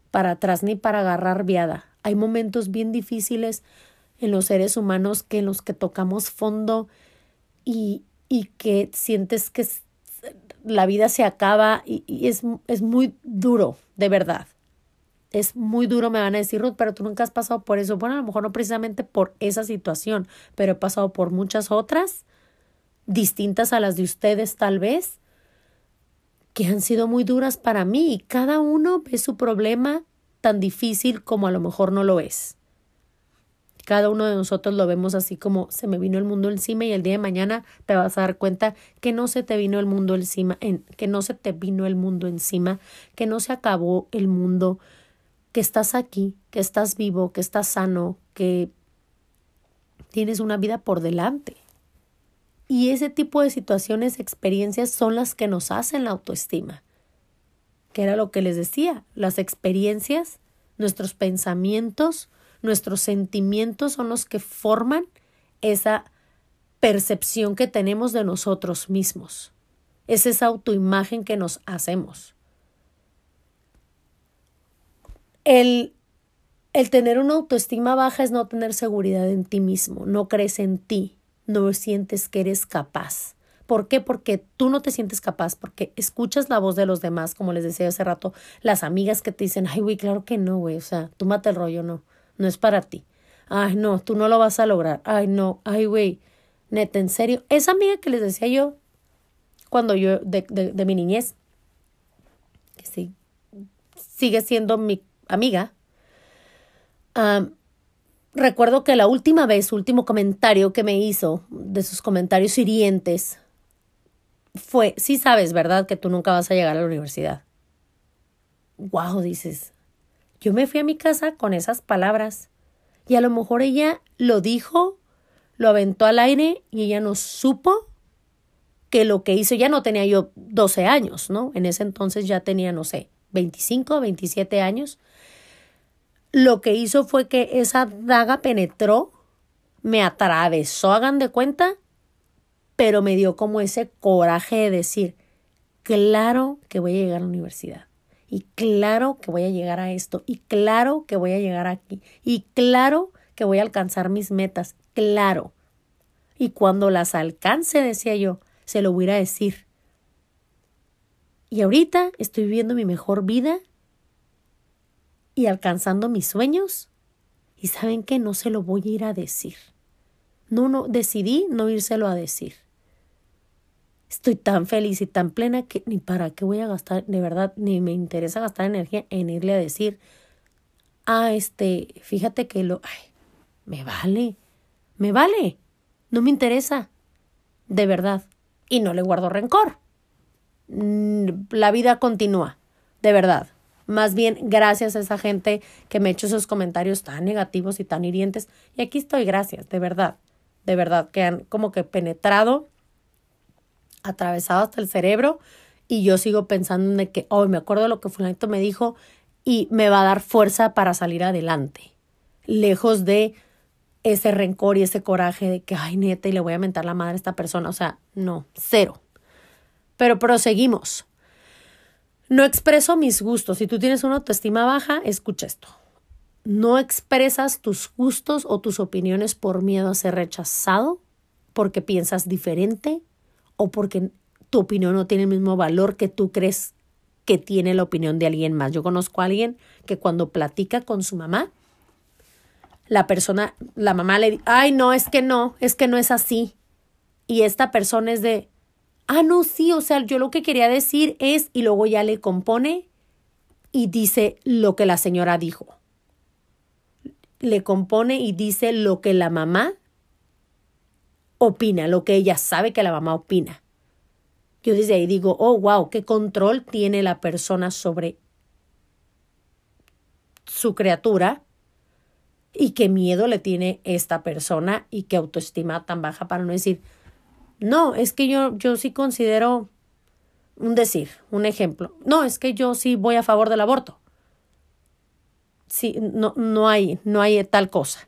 para 0.09 0.31
atrás 0.31 0.63
ni 0.63 0.75
para 0.75 1.01
agarrar 1.01 1.43
viada. 1.43 1.85
Hay 2.03 2.15
momentos 2.15 2.71
bien 2.71 2.91
difíciles 2.91 3.63
en 4.19 4.31
los 4.31 4.45
seres 4.45 4.77
humanos 4.77 5.23
que 5.23 5.39
en 5.39 5.45
los 5.45 5.61
que 5.61 5.73
tocamos 5.73 6.29
fondo 6.29 6.87
y, 7.65 8.03
y 8.29 8.45
que 8.57 8.89
sientes 8.93 9.49
que 9.49 9.67
la 10.63 10.85
vida 10.85 11.09
se 11.09 11.23
acaba 11.23 11.83
y, 11.85 12.03
y 12.07 12.27
es, 12.27 12.41
es 12.67 12.81
muy 12.81 13.15
duro, 13.23 13.77
de 13.95 14.09
verdad 14.09 14.47
es 15.31 15.55
muy 15.55 15.87
duro, 15.87 16.09
me 16.09 16.19
van 16.19 16.35
a 16.35 16.39
decir, 16.39 16.61
Ruth, 16.61 16.75
pero 16.77 16.93
tú 16.93 17.03
nunca 17.03 17.23
has 17.23 17.31
pasado 17.31 17.61
por 17.61 17.79
eso. 17.79 17.97
Bueno, 17.97 18.15
a 18.15 18.17
lo 18.17 18.23
mejor 18.23 18.43
no 18.43 18.51
precisamente 18.51 19.03
por 19.03 19.33
esa 19.39 19.63
situación, 19.63 20.27
pero 20.55 20.73
he 20.73 20.75
pasado 20.75 21.13
por 21.13 21.31
muchas 21.31 21.71
otras, 21.71 22.25
distintas 23.05 23.73
a 23.73 23.79
las 23.79 23.95
de 23.95 24.03
ustedes 24.03 24.55
tal 24.55 24.79
vez, 24.79 25.19
que 26.53 26.65
han 26.65 26.81
sido 26.81 27.07
muy 27.07 27.23
duras 27.23 27.57
para 27.57 27.85
mí 27.85 28.13
y 28.13 28.19
cada 28.19 28.59
uno 28.59 29.01
ve 29.01 29.17
su 29.17 29.37
problema 29.37 30.03
tan 30.41 30.59
difícil 30.59 31.23
como 31.23 31.47
a 31.47 31.51
lo 31.51 31.59
mejor 31.59 31.91
no 31.91 32.03
lo 32.03 32.19
es. 32.19 32.57
Cada 33.85 34.09
uno 34.09 34.25
de 34.25 34.35
nosotros 34.35 34.75
lo 34.75 34.85
vemos 34.85 35.15
así 35.15 35.37
como 35.37 35.67
se 35.71 35.87
me 35.87 35.97
vino 35.97 36.17
el 36.17 36.23
mundo 36.23 36.49
encima 36.51 36.85
y 36.85 36.91
el 36.91 37.03
día 37.03 37.13
de 37.13 37.17
mañana 37.17 37.63
te 37.85 37.95
vas 37.95 38.17
a 38.17 38.21
dar 38.21 38.37
cuenta 38.37 38.75
que 38.99 39.11
no 39.11 39.27
se 39.27 39.43
te 39.43 39.57
vino 39.57 39.79
el 39.79 39.85
mundo 39.85 40.15
encima, 40.15 40.57
en, 40.61 40.79
que 40.97 41.07
no 41.07 41.21
se 41.21 41.33
te 41.33 41.51
vino 41.51 41.85
el 41.85 41.95
mundo 41.95 42.27
encima, 42.27 42.79
que 43.15 43.25
no 43.25 43.39
se 43.39 43.53
acabó 43.53 44.07
el 44.11 44.27
mundo, 44.27 44.79
que 45.51 45.59
estás 45.59 45.95
aquí, 45.95 46.35
que 46.49 46.59
estás 46.59 46.95
vivo, 46.95 47.31
que 47.33 47.41
estás 47.41 47.67
sano, 47.67 48.17
que 48.33 48.69
tienes 50.11 50.39
una 50.39 50.57
vida 50.57 50.77
por 50.77 51.01
delante. 51.01 51.57
Y 52.67 52.91
ese 52.91 53.09
tipo 53.09 53.41
de 53.41 53.49
situaciones, 53.49 54.19
experiencias 54.19 54.91
son 54.91 55.15
las 55.15 55.35
que 55.35 55.47
nos 55.47 55.71
hacen 55.71 56.05
la 56.05 56.11
autoestima. 56.11 56.83
Que 57.91 58.03
era 58.03 58.15
lo 58.15 58.31
que 58.31 58.41
les 58.41 58.55
decía, 58.55 59.03
las 59.13 59.37
experiencias, 59.37 60.39
nuestros 60.77 61.13
pensamientos, 61.13 62.29
nuestros 62.61 63.01
sentimientos 63.01 63.93
son 63.93 64.07
los 64.07 64.23
que 64.25 64.39
forman 64.39 65.05
esa 65.61 66.05
percepción 66.79 67.55
que 67.55 67.67
tenemos 67.67 68.13
de 68.13 68.23
nosotros 68.23 68.89
mismos. 68.89 69.51
Es 70.07 70.25
esa 70.25 70.45
autoimagen 70.45 71.23
que 71.23 71.37
nos 71.37 71.59
hacemos. 71.65 72.35
El, 75.43 75.93
el 76.73 76.89
tener 76.89 77.19
una 77.19 77.35
autoestima 77.35 77.95
baja 77.95 78.23
es 78.23 78.31
no 78.31 78.47
tener 78.47 78.73
seguridad 78.73 79.29
en 79.29 79.45
ti 79.45 79.59
mismo, 79.59 80.05
no 80.05 80.27
crees 80.27 80.59
en 80.59 80.77
ti, 80.77 81.17
no 81.47 81.73
sientes 81.73 82.29
que 82.29 82.41
eres 82.41 82.65
capaz. 82.65 83.35
¿Por 83.65 83.87
qué? 83.87 84.01
Porque 84.01 84.43
tú 84.57 84.69
no 84.69 84.81
te 84.81 84.91
sientes 84.91 85.21
capaz, 85.21 85.55
porque 85.55 85.93
escuchas 85.95 86.49
la 86.49 86.59
voz 86.59 86.75
de 86.75 86.85
los 86.85 86.99
demás, 86.99 87.35
como 87.35 87.53
les 87.53 87.63
decía 87.63 87.87
hace 87.87 88.03
rato, 88.03 88.33
las 88.61 88.83
amigas 88.83 89.21
que 89.21 89.31
te 89.31 89.45
dicen, 89.45 89.65
ay, 89.67 89.79
güey, 89.79 89.97
claro 89.97 90.25
que 90.25 90.37
no, 90.37 90.57
güey, 90.57 90.75
o 90.75 90.81
sea, 90.81 91.09
tú 91.17 91.25
mate 91.25 91.49
el 91.49 91.55
rollo, 91.55 91.81
no, 91.81 92.03
no 92.37 92.47
es 92.47 92.57
para 92.57 92.81
ti. 92.81 93.05
Ay, 93.47 93.75
no, 93.75 93.99
tú 93.99 94.15
no 94.15 94.27
lo 94.27 94.39
vas 94.39 94.59
a 94.59 94.65
lograr. 94.65 95.01
Ay, 95.03 95.27
no, 95.27 95.61
ay, 95.63 95.85
güey, 95.85 96.19
neta, 96.69 96.99
en 96.99 97.09
serio. 97.09 97.43
Esa 97.49 97.71
amiga 97.71 97.97
que 97.97 98.09
les 98.09 98.21
decía 98.21 98.47
yo, 98.47 98.75
cuando 99.69 99.95
yo, 99.95 100.19
de, 100.19 100.45
de, 100.49 100.71
de 100.73 100.85
mi 100.85 100.95
niñez, 100.95 101.35
que 102.75 102.85
sí, 102.85 103.13
sigue 103.95 104.41
siendo 104.41 104.77
mi 104.77 105.01
amiga, 105.33 105.73
recuerdo 108.33 108.83
que 108.83 108.95
la 108.95 109.07
última 109.07 109.45
vez, 109.45 109.71
último 109.71 110.05
comentario 110.05 110.73
que 110.73 110.83
me 110.83 110.99
hizo 110.99 111.43
de 111.49 111.83
sus 111.83 112.01
comentarios 112.01 112.57
hirientes 112.57 113.39
fue, 114.55 114.93
sí 114.97 115.17
sabes, 115.17 115.53
¿verdad? 115.53 115.87
Que 115.87 115.95
tú 115.95 116.09
nunca 116.09 116.31
vas 116.31 116.51
a 116.51 116.55
llegar 116.55 116.75
a 116.75 116.81
la 116.81 116.85
universidad. 116.85 117.43
Wow, 118.77 119.21
dices. 119.21 119.73
Yo 120.39 120.53
me 120.53 120.67
fui 120.67 120.79
a 120.79 120.83
mi 120.83 120.97
casa 120.97 121.35
con 121.35 121.53
esas 121.53 121.81
palabras 121.81 122.49
y 123.07 123.15
a 123.15 123.21
lo 123.21 123.29
mejor 123.29 123.61
ella 123.61 124.01
lo 124.17 124.41
dijo, 124.41 124.97
lo 125.57 125.69
aventó 125.69 126.05
al 126.05 126.19
aire 126.19 126.63
y 126.71 126.83
ella 126.83 126.99
no 126.99 127.15
supo 127.15 127.87
que 128.89 129.05
lo 129.05 129.23
que 129.23 129.33
hizo, 129.33 129.55
ya 129.55 129.69
no 129.69 129.83
tenía 129.83 130.05
yo 130.05 130.31
12 130.35 130.85
años, 130.85 131.29
¿no? 131.29 131.51
En 131.55 131.65
ese 131.65 131.83
entonces 131.83 132.27
ya 132.27 132.41
tenía, 132.41 132.73
no 132.73 132.83
sé, 132.83 133.09
25, 133.31 134.01
27 134.01 134.61
años 134.61 134.99
lo 136.31 136.61
que 136.61 136.73
hizo 136.73 137.05
fue 137.05 137.27
que 137.27 137.49
esa 137.53 137.85
daga 137.85 138.41
penetró, 138.41 139.11
me 139.81 140.03
atravesó, 140.03 140.91
hagan 140.93 141.19
de 141.19 141.29
cuenta, 141.29 141.75
pero 142.75 143.01
me 143.01 143.15
dio 143.15 143.35
como 143.35 143.61
ese 143.61 143.89
coraje 143.99 144.55
de 144.55 144.69
decir, 144.71 145.15
claro 145.83 146.59
que 146.69 146.79
voy 146.79 146.91
a 146.97 147.01
llegar 147.01 147.17
a 147.17 147.19
la 147.21 147.27
universidad. 147.27 147.87
Y 148.29 148.45
claro 148.55 149.17
que 149.21 149.29
voy 149.29 149.43
a 149.43 149.49
llegar 149.49 149.81
a 149.81 149.91
esto. 149.91 150.23
Y 150.25 150.37
claro 150.37 151.03
que 151.05 151.17
voy 151.17 151.33
a 151.33 151.39
llegar 151.39 151.67
aquí. 151.67 152.01
Y 152.23 152.45
claro 152.53 153.11
que 153.35 153.43
voy 153.43 153.59
a 153.59 153.61
alcanzar 153.61 154.07
mis 154.07 154.31
metas. 154.31 154.75
Claro. 154.93 155.51
Y 156.37 156.51
cuando 156.51 156.89
las 156.89 157.13
alcance, 157.13 157.81
decía 157.81 158.15
yo, 158.15 158.39
se 158.63 158.81
lo 158.81 158.93
voy 158.93 159.09
a 159.09 159.15
decir. 159.15 159.65
Y 161.49 161.61
ahorita 161.61 162.11
estoy 162.17 162.45
viviendo 162.45 162.73
mi 162.73 162.85
mejor 162.85 163.25
vida 163.25 163.59
y 165.41 165.47
alcanzando 165.47 166.09
mis 166.09 166.27
sueños. 166.27 166.89
Y 167.57 167.67
saben 167.67 168.03
que 168.03 168.19
no 168.19 168.33
se 168.33 168.49
lo 168.49 168.63
voy 168.63 168.81
a 168.85 168.89
ir 168.89 169.03
a 169.03 169.13
decir. 169.13 169.55
No, 170.49 170.67
no, 170.67 170.87
decidí 170.87 171.45
no 171.49 171.69
írselo 171.69 172.07
a 172.07 172.15
decir. 172.15 172.55
Estoy 174.09 174.35
tan 174.35 174.67
feliz 174.67 175.01
y 175.01 175.07
tan 175.07 175.31
plena 175.31 175.63
que 175.63 175.83
ni 175.85 175.97
para 175.97 176.31
qué 176.31 176.43
voy 176.43 176.59
a 176.59 176.67
gastar, 176.67 177.05
de 177.05 177.21
verdad, 177.21 177.53
ni 177.55 177.79
me 177.79 177.93
interesa 177.93 178.41
gastar 178.41 178.65
energía 178.65 179.05
en 179.09 179.29
irle 179.29 179.53
a 179.53 179.57
decir, 179.57 179.99
ah, 181.05 181.31
este, 181.31 181.87
fíjate 182.01 182.47
que 182.47 182.63
lo, 182.63 182.81
ay, 182.83 183.11
me 183.65 183.85
vale, 183.85 184.35
me 184.97 185.13
vale, 185.13 185.57
no 186.09 186.21
me 186.21 186.29
interesa, 186.29 186.89
de 187.69 187.85
verdad, 187.85 188.25
y 188.67 188.81
no 188.81 188.93
le 188.93 189.01
guardo 189.01 189.29
rencor. 189.29 189.77
Mm, 190.67 191.45
la 191.51 191.71
vida 191.71 191.99
continúa, 191.99 192.57
de 193.01 193.13
verdad. 193.13 193.47
Más 193.91 194.15
bien, 194.15 194.37
gracias 194.43 194.95
a 194.95 194.99
esa 194.99 195.17
gente 195.17 195.61
que 195.89 195.99
me 195.99 196.07
ha 196.07 196.11
hecho 196.13 196.27
esos 196.27 196.47
comentarios 196.47 197.03
tan 197.03 197.25
negativos 197.25 197.81
y 197.81 197.83
tan 197.83 198.05
hirientes. 198.05 198.47
Y 198.77 198.81
aquí 198.81 198.97
estoy, 198.97 199.25
gracias, 199.25 199.67
de 199.67 199.79
verdad, 199.79 200.15
de 200.65 200.77
verdad, 200.77 201.09
que 201.11 201.23
han 201.23 201.43
como 201.43 201.73
que 201.73 201.83
penetrado, 201.83 202.69
atravesado 204.01 204.63
hasta 204.63 204.79
el 204.79 204.87
cerebro. 204.87 205.39
Y 205.89 206.03
yo 206.03 206.17
sigo 206.17 206.47
pensando 206.47 207.01
en 207.01 207.07
que, 207.09 207.27
oh, 207.29 207.45
me 207.49 207.57
acuerdo 207.57 207.83
de 207.83 207.89
lo 207.89 207.99
que 207.99 208.07
fulanito 208.07 208.47
me 208.47 208.61
dijo 208.61 208.95
y 209.43 209.67
me 209.71 209.89
va 209.89 210.01
a 210.01 210.05
dar 210.05 210.21
fuerza 210.21 210.73
para 210.73 210.93
salir 210.93 211.25
adelante. 211.25 211.91
Lejos 212.45 213.03
de 213.03 213.33
ese 214.03 214.31
rencor 214.31 214.77
y 214.77 214.83
ese 214.83 215.03
coraje 215.03 215.49
de 215.49 215.63
que, 215.63 215.75
ay, 215.75 215.97
neta, 215.97 216.29
y 216.29 216.31
le 216.31 216.39
voy 216.39 216.53
a 216.53 216.59
mentar 216.59 216.85
la 216.85 216.93
madre 216.93 217.11
a 217.11 217.15
esta 217.15 217.35
persona. 217.35 217.67
O 217.67 217.73
sea, 217.73 217.99
no, 218.15 218.45
cero. 218.53 219.01
Pero 219.97 220.17
proseguimos. 220.17 221.05
No 222.31 222.45
expreso 222.45 222.95
mis 222.95 223.21
gustos. 223.21 223.57
Si 223.57 223.67
tú 223.67 223.77
tienes 223.77 224.05
una 224.05 224.15
autoestima 224.15 224.63
baja, 224.63 225.01
escucha 225.03 225.45
esto. 225.45 225.67
No 226.45 226.79
expresas 226.79 227.59
tus 227.59 227.91
gustos 227.97 228.45
o 228.47 228.61
tus 228.61 228.79
opiniones 228.79 229.35
por 229.35 229.63
miedo 229.63 229.89
a 229.89 229.95
ser 229.95 230.15
rechazado, 230.15 231.01
porque 231.51 231.81
piensas 231.81 232.29
diferente 232.29 233.01
o 233.57 233.69
porque 233.69 234.11
tu 234.49 234.59
opinión 234.59 234.93
no 234.93 235.07
tiene 235.07 235.23
el 235.23 235.29
mismo 235.29 235.57
valor 235.57 235.97
que 235.97 236.07
tú 236.07 236.31
crees 236.31 236.73
que 237.25 237.37
tiene 237.37 237.73
la 237.73 237.83
opinión 237.83 238.17
de 238.17 238.27
alguien 238.27 238.53
más. 238.53 238.71
Yo 238.71 238.81
conozco 238.81 239.19
a 239.19 239.25
alguien 239.25 239.57
que 239.85 239.99
cuando 239.99 240.29
platica 240.29 240.79
con 240.79 241.03
su 241.03 241.17
mamá, 241.17 241.51
la 242.87 243.07
persona, 243.07 243.55
la 243.75 243.93
mamá 243.93 244.19
le 244.19 244.31
dice, 244.31 244.43
ay, 244.45 244.71
no, 244.71 244.93
es 244.93 245.09
que 245.09 245.21
no, 245.21 245.55
es 245.59 245.75
que 245.75 245.89
no 245.89 245.97
es 245.97 246.11
así. 246.11 246.55
y 247.27 247.41
esta 247.41 247.71
persona 247.71 248.13
es 248.13 248.21
de, 248.21 248.49
ah, 249.11 249.23
no, 249.23 249.43
sí, 249.43 249.73
o 249.73 249.81
sea, 249.81 250.05
yo 250.05 250.19
lo 250.19 250.31
que 250.31 250.41
quería 250.41 250.69
decir 250.69 251.17
es, 251.19 251.49
y 251.51 251.63
luego 251.63 251.85
ya 251.85 252.01
le 252.01 252.21
compone 252.21 252.87
y 253.73 253.87
dice 253.87 254.37
lo 254.45 254.77
que 254.77 254.85
la 254.85 254.95
señora 254.95 255.37
dijo. 255.37 255.67
Le 257.39 257.61
compone 257.61 258.21
y 258.21 258.31
dice 258.31 258.71
lo 258.71 259.01
que 259.01 259.13
la 259.13 259.29
mamá 259.29 259.73
opina, 261.39 261.89
lo 261.89 262.05
que 262.05 262.15
ella 262.15 262.37
sabe 262.37 262.71
que 262.71 262.83
la 262.83 262.93
mamá 262.93 263.13
opina. 263.13 263.61
Yo 264.63 264.75
desde 264.75 264.93
ahí 264.93 265.07
digo, 265.07 265.35
oh, 265.39 265.59
wow, 265.59 265.89
qué 265.89 266.05
control 266.05 266.63
tiene 266.63 267.03
la 267.03 267.19
persona 267.19 267.69
sobre 267.69 268.17
su 270.45 270.73
criatura 270.73 271.43
y 272.53 272.71
qué 272.71 272.87
miedo 272.87 273.27
le 273.27 273.39
tiene 273.39 273.81
esta 273.83 274.23
persona 274.23 274.87
y 274.89 275.03
qué 275.03 275.17
autoestima 275.17 275.85
tan 275.85 276.01
baja 276.01 276.29
para 276.29 276.45
no 276.45 276.53
decir, 276.53 276.79
no, 277.61 277.93
es 277.93 278.11
que 278.11 278.27
yo, 278.27 278.57
yo 278.57 278.75
sí 278.75 278.91
considero 278.91 279.69
un 280.57 280.73
decir, 280.73 281.09
un 281.29 281.45
ejemplo. 281.45 281.95
No, 282.03 282.23
es 282.23 282.39
que 282.39 282.55
yo 282.55 282.73
sí 282.73 282.95
voy 282.95 283.15
a 283.15 283.23
favor 283.23 283.49
del 283.49 283.61
aborto. 283.61 283.99
Sí, 285.67 285.95
no, 286.01 286.33
no 286.35 286.67
hay, 286.67 286.99
no 287.03 287.21
hay 287.21 287.43
tal 287.43 287.69
cosa. 287.69 288.07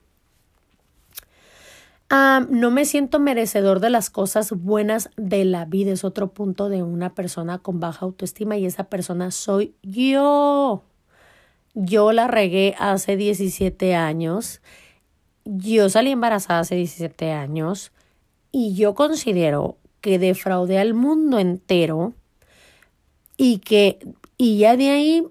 Ah, 2.10 2.46
no 2.50 2.72
me 2.72 2.86
siento 2.86 3.20
merecedor 3.20 3.80
de 3.80 3.92
las 3.92 4.10
cosas 4.10 4.52
buenas 4.52 5.12
de 5.18 5.46
la 5.46 5.66
vida. 5.66 5.92
Es 5.92 6.04
otro 6.04 6.34
punto 6.34 6.68
de 6.68 6.82
una 6.82 7.14
persona 7.14 7.60
con 7.60 7.80
baja 7.80 8.06
autoestima 8.06 8.58
y 8.58 8.66
esa 8.66 8.86
persona 8.86 9.30
soy 9.30 9.76
yo. 9.84 10.84
Yo 11.76 12.12
la 12.12 12.28
regué 12.28 12.76
hace 12.80 13.18
17 13.18 13.94
años. 13.94 14.62
Yo 15.46 15.90
salí 15.90 16.12
embarazada 16.12 16.62
hace 16.62 16.76
17 16.76 17.32
años 17.32 17.92
y 18.54 18.76
yo 18.76 18.94
considero 18.94 19.78
que 20.00 20.20
defraudé 20.20 20.78
al 20.80 20.94
mundo 20.94 21.40
entero 21.40 22.14
y 23.36 23.58
que 23.58 24.00
y 24.38 24.60
ya 24.60 24.78
de 24.78 24.92
ahí 24.92 25.28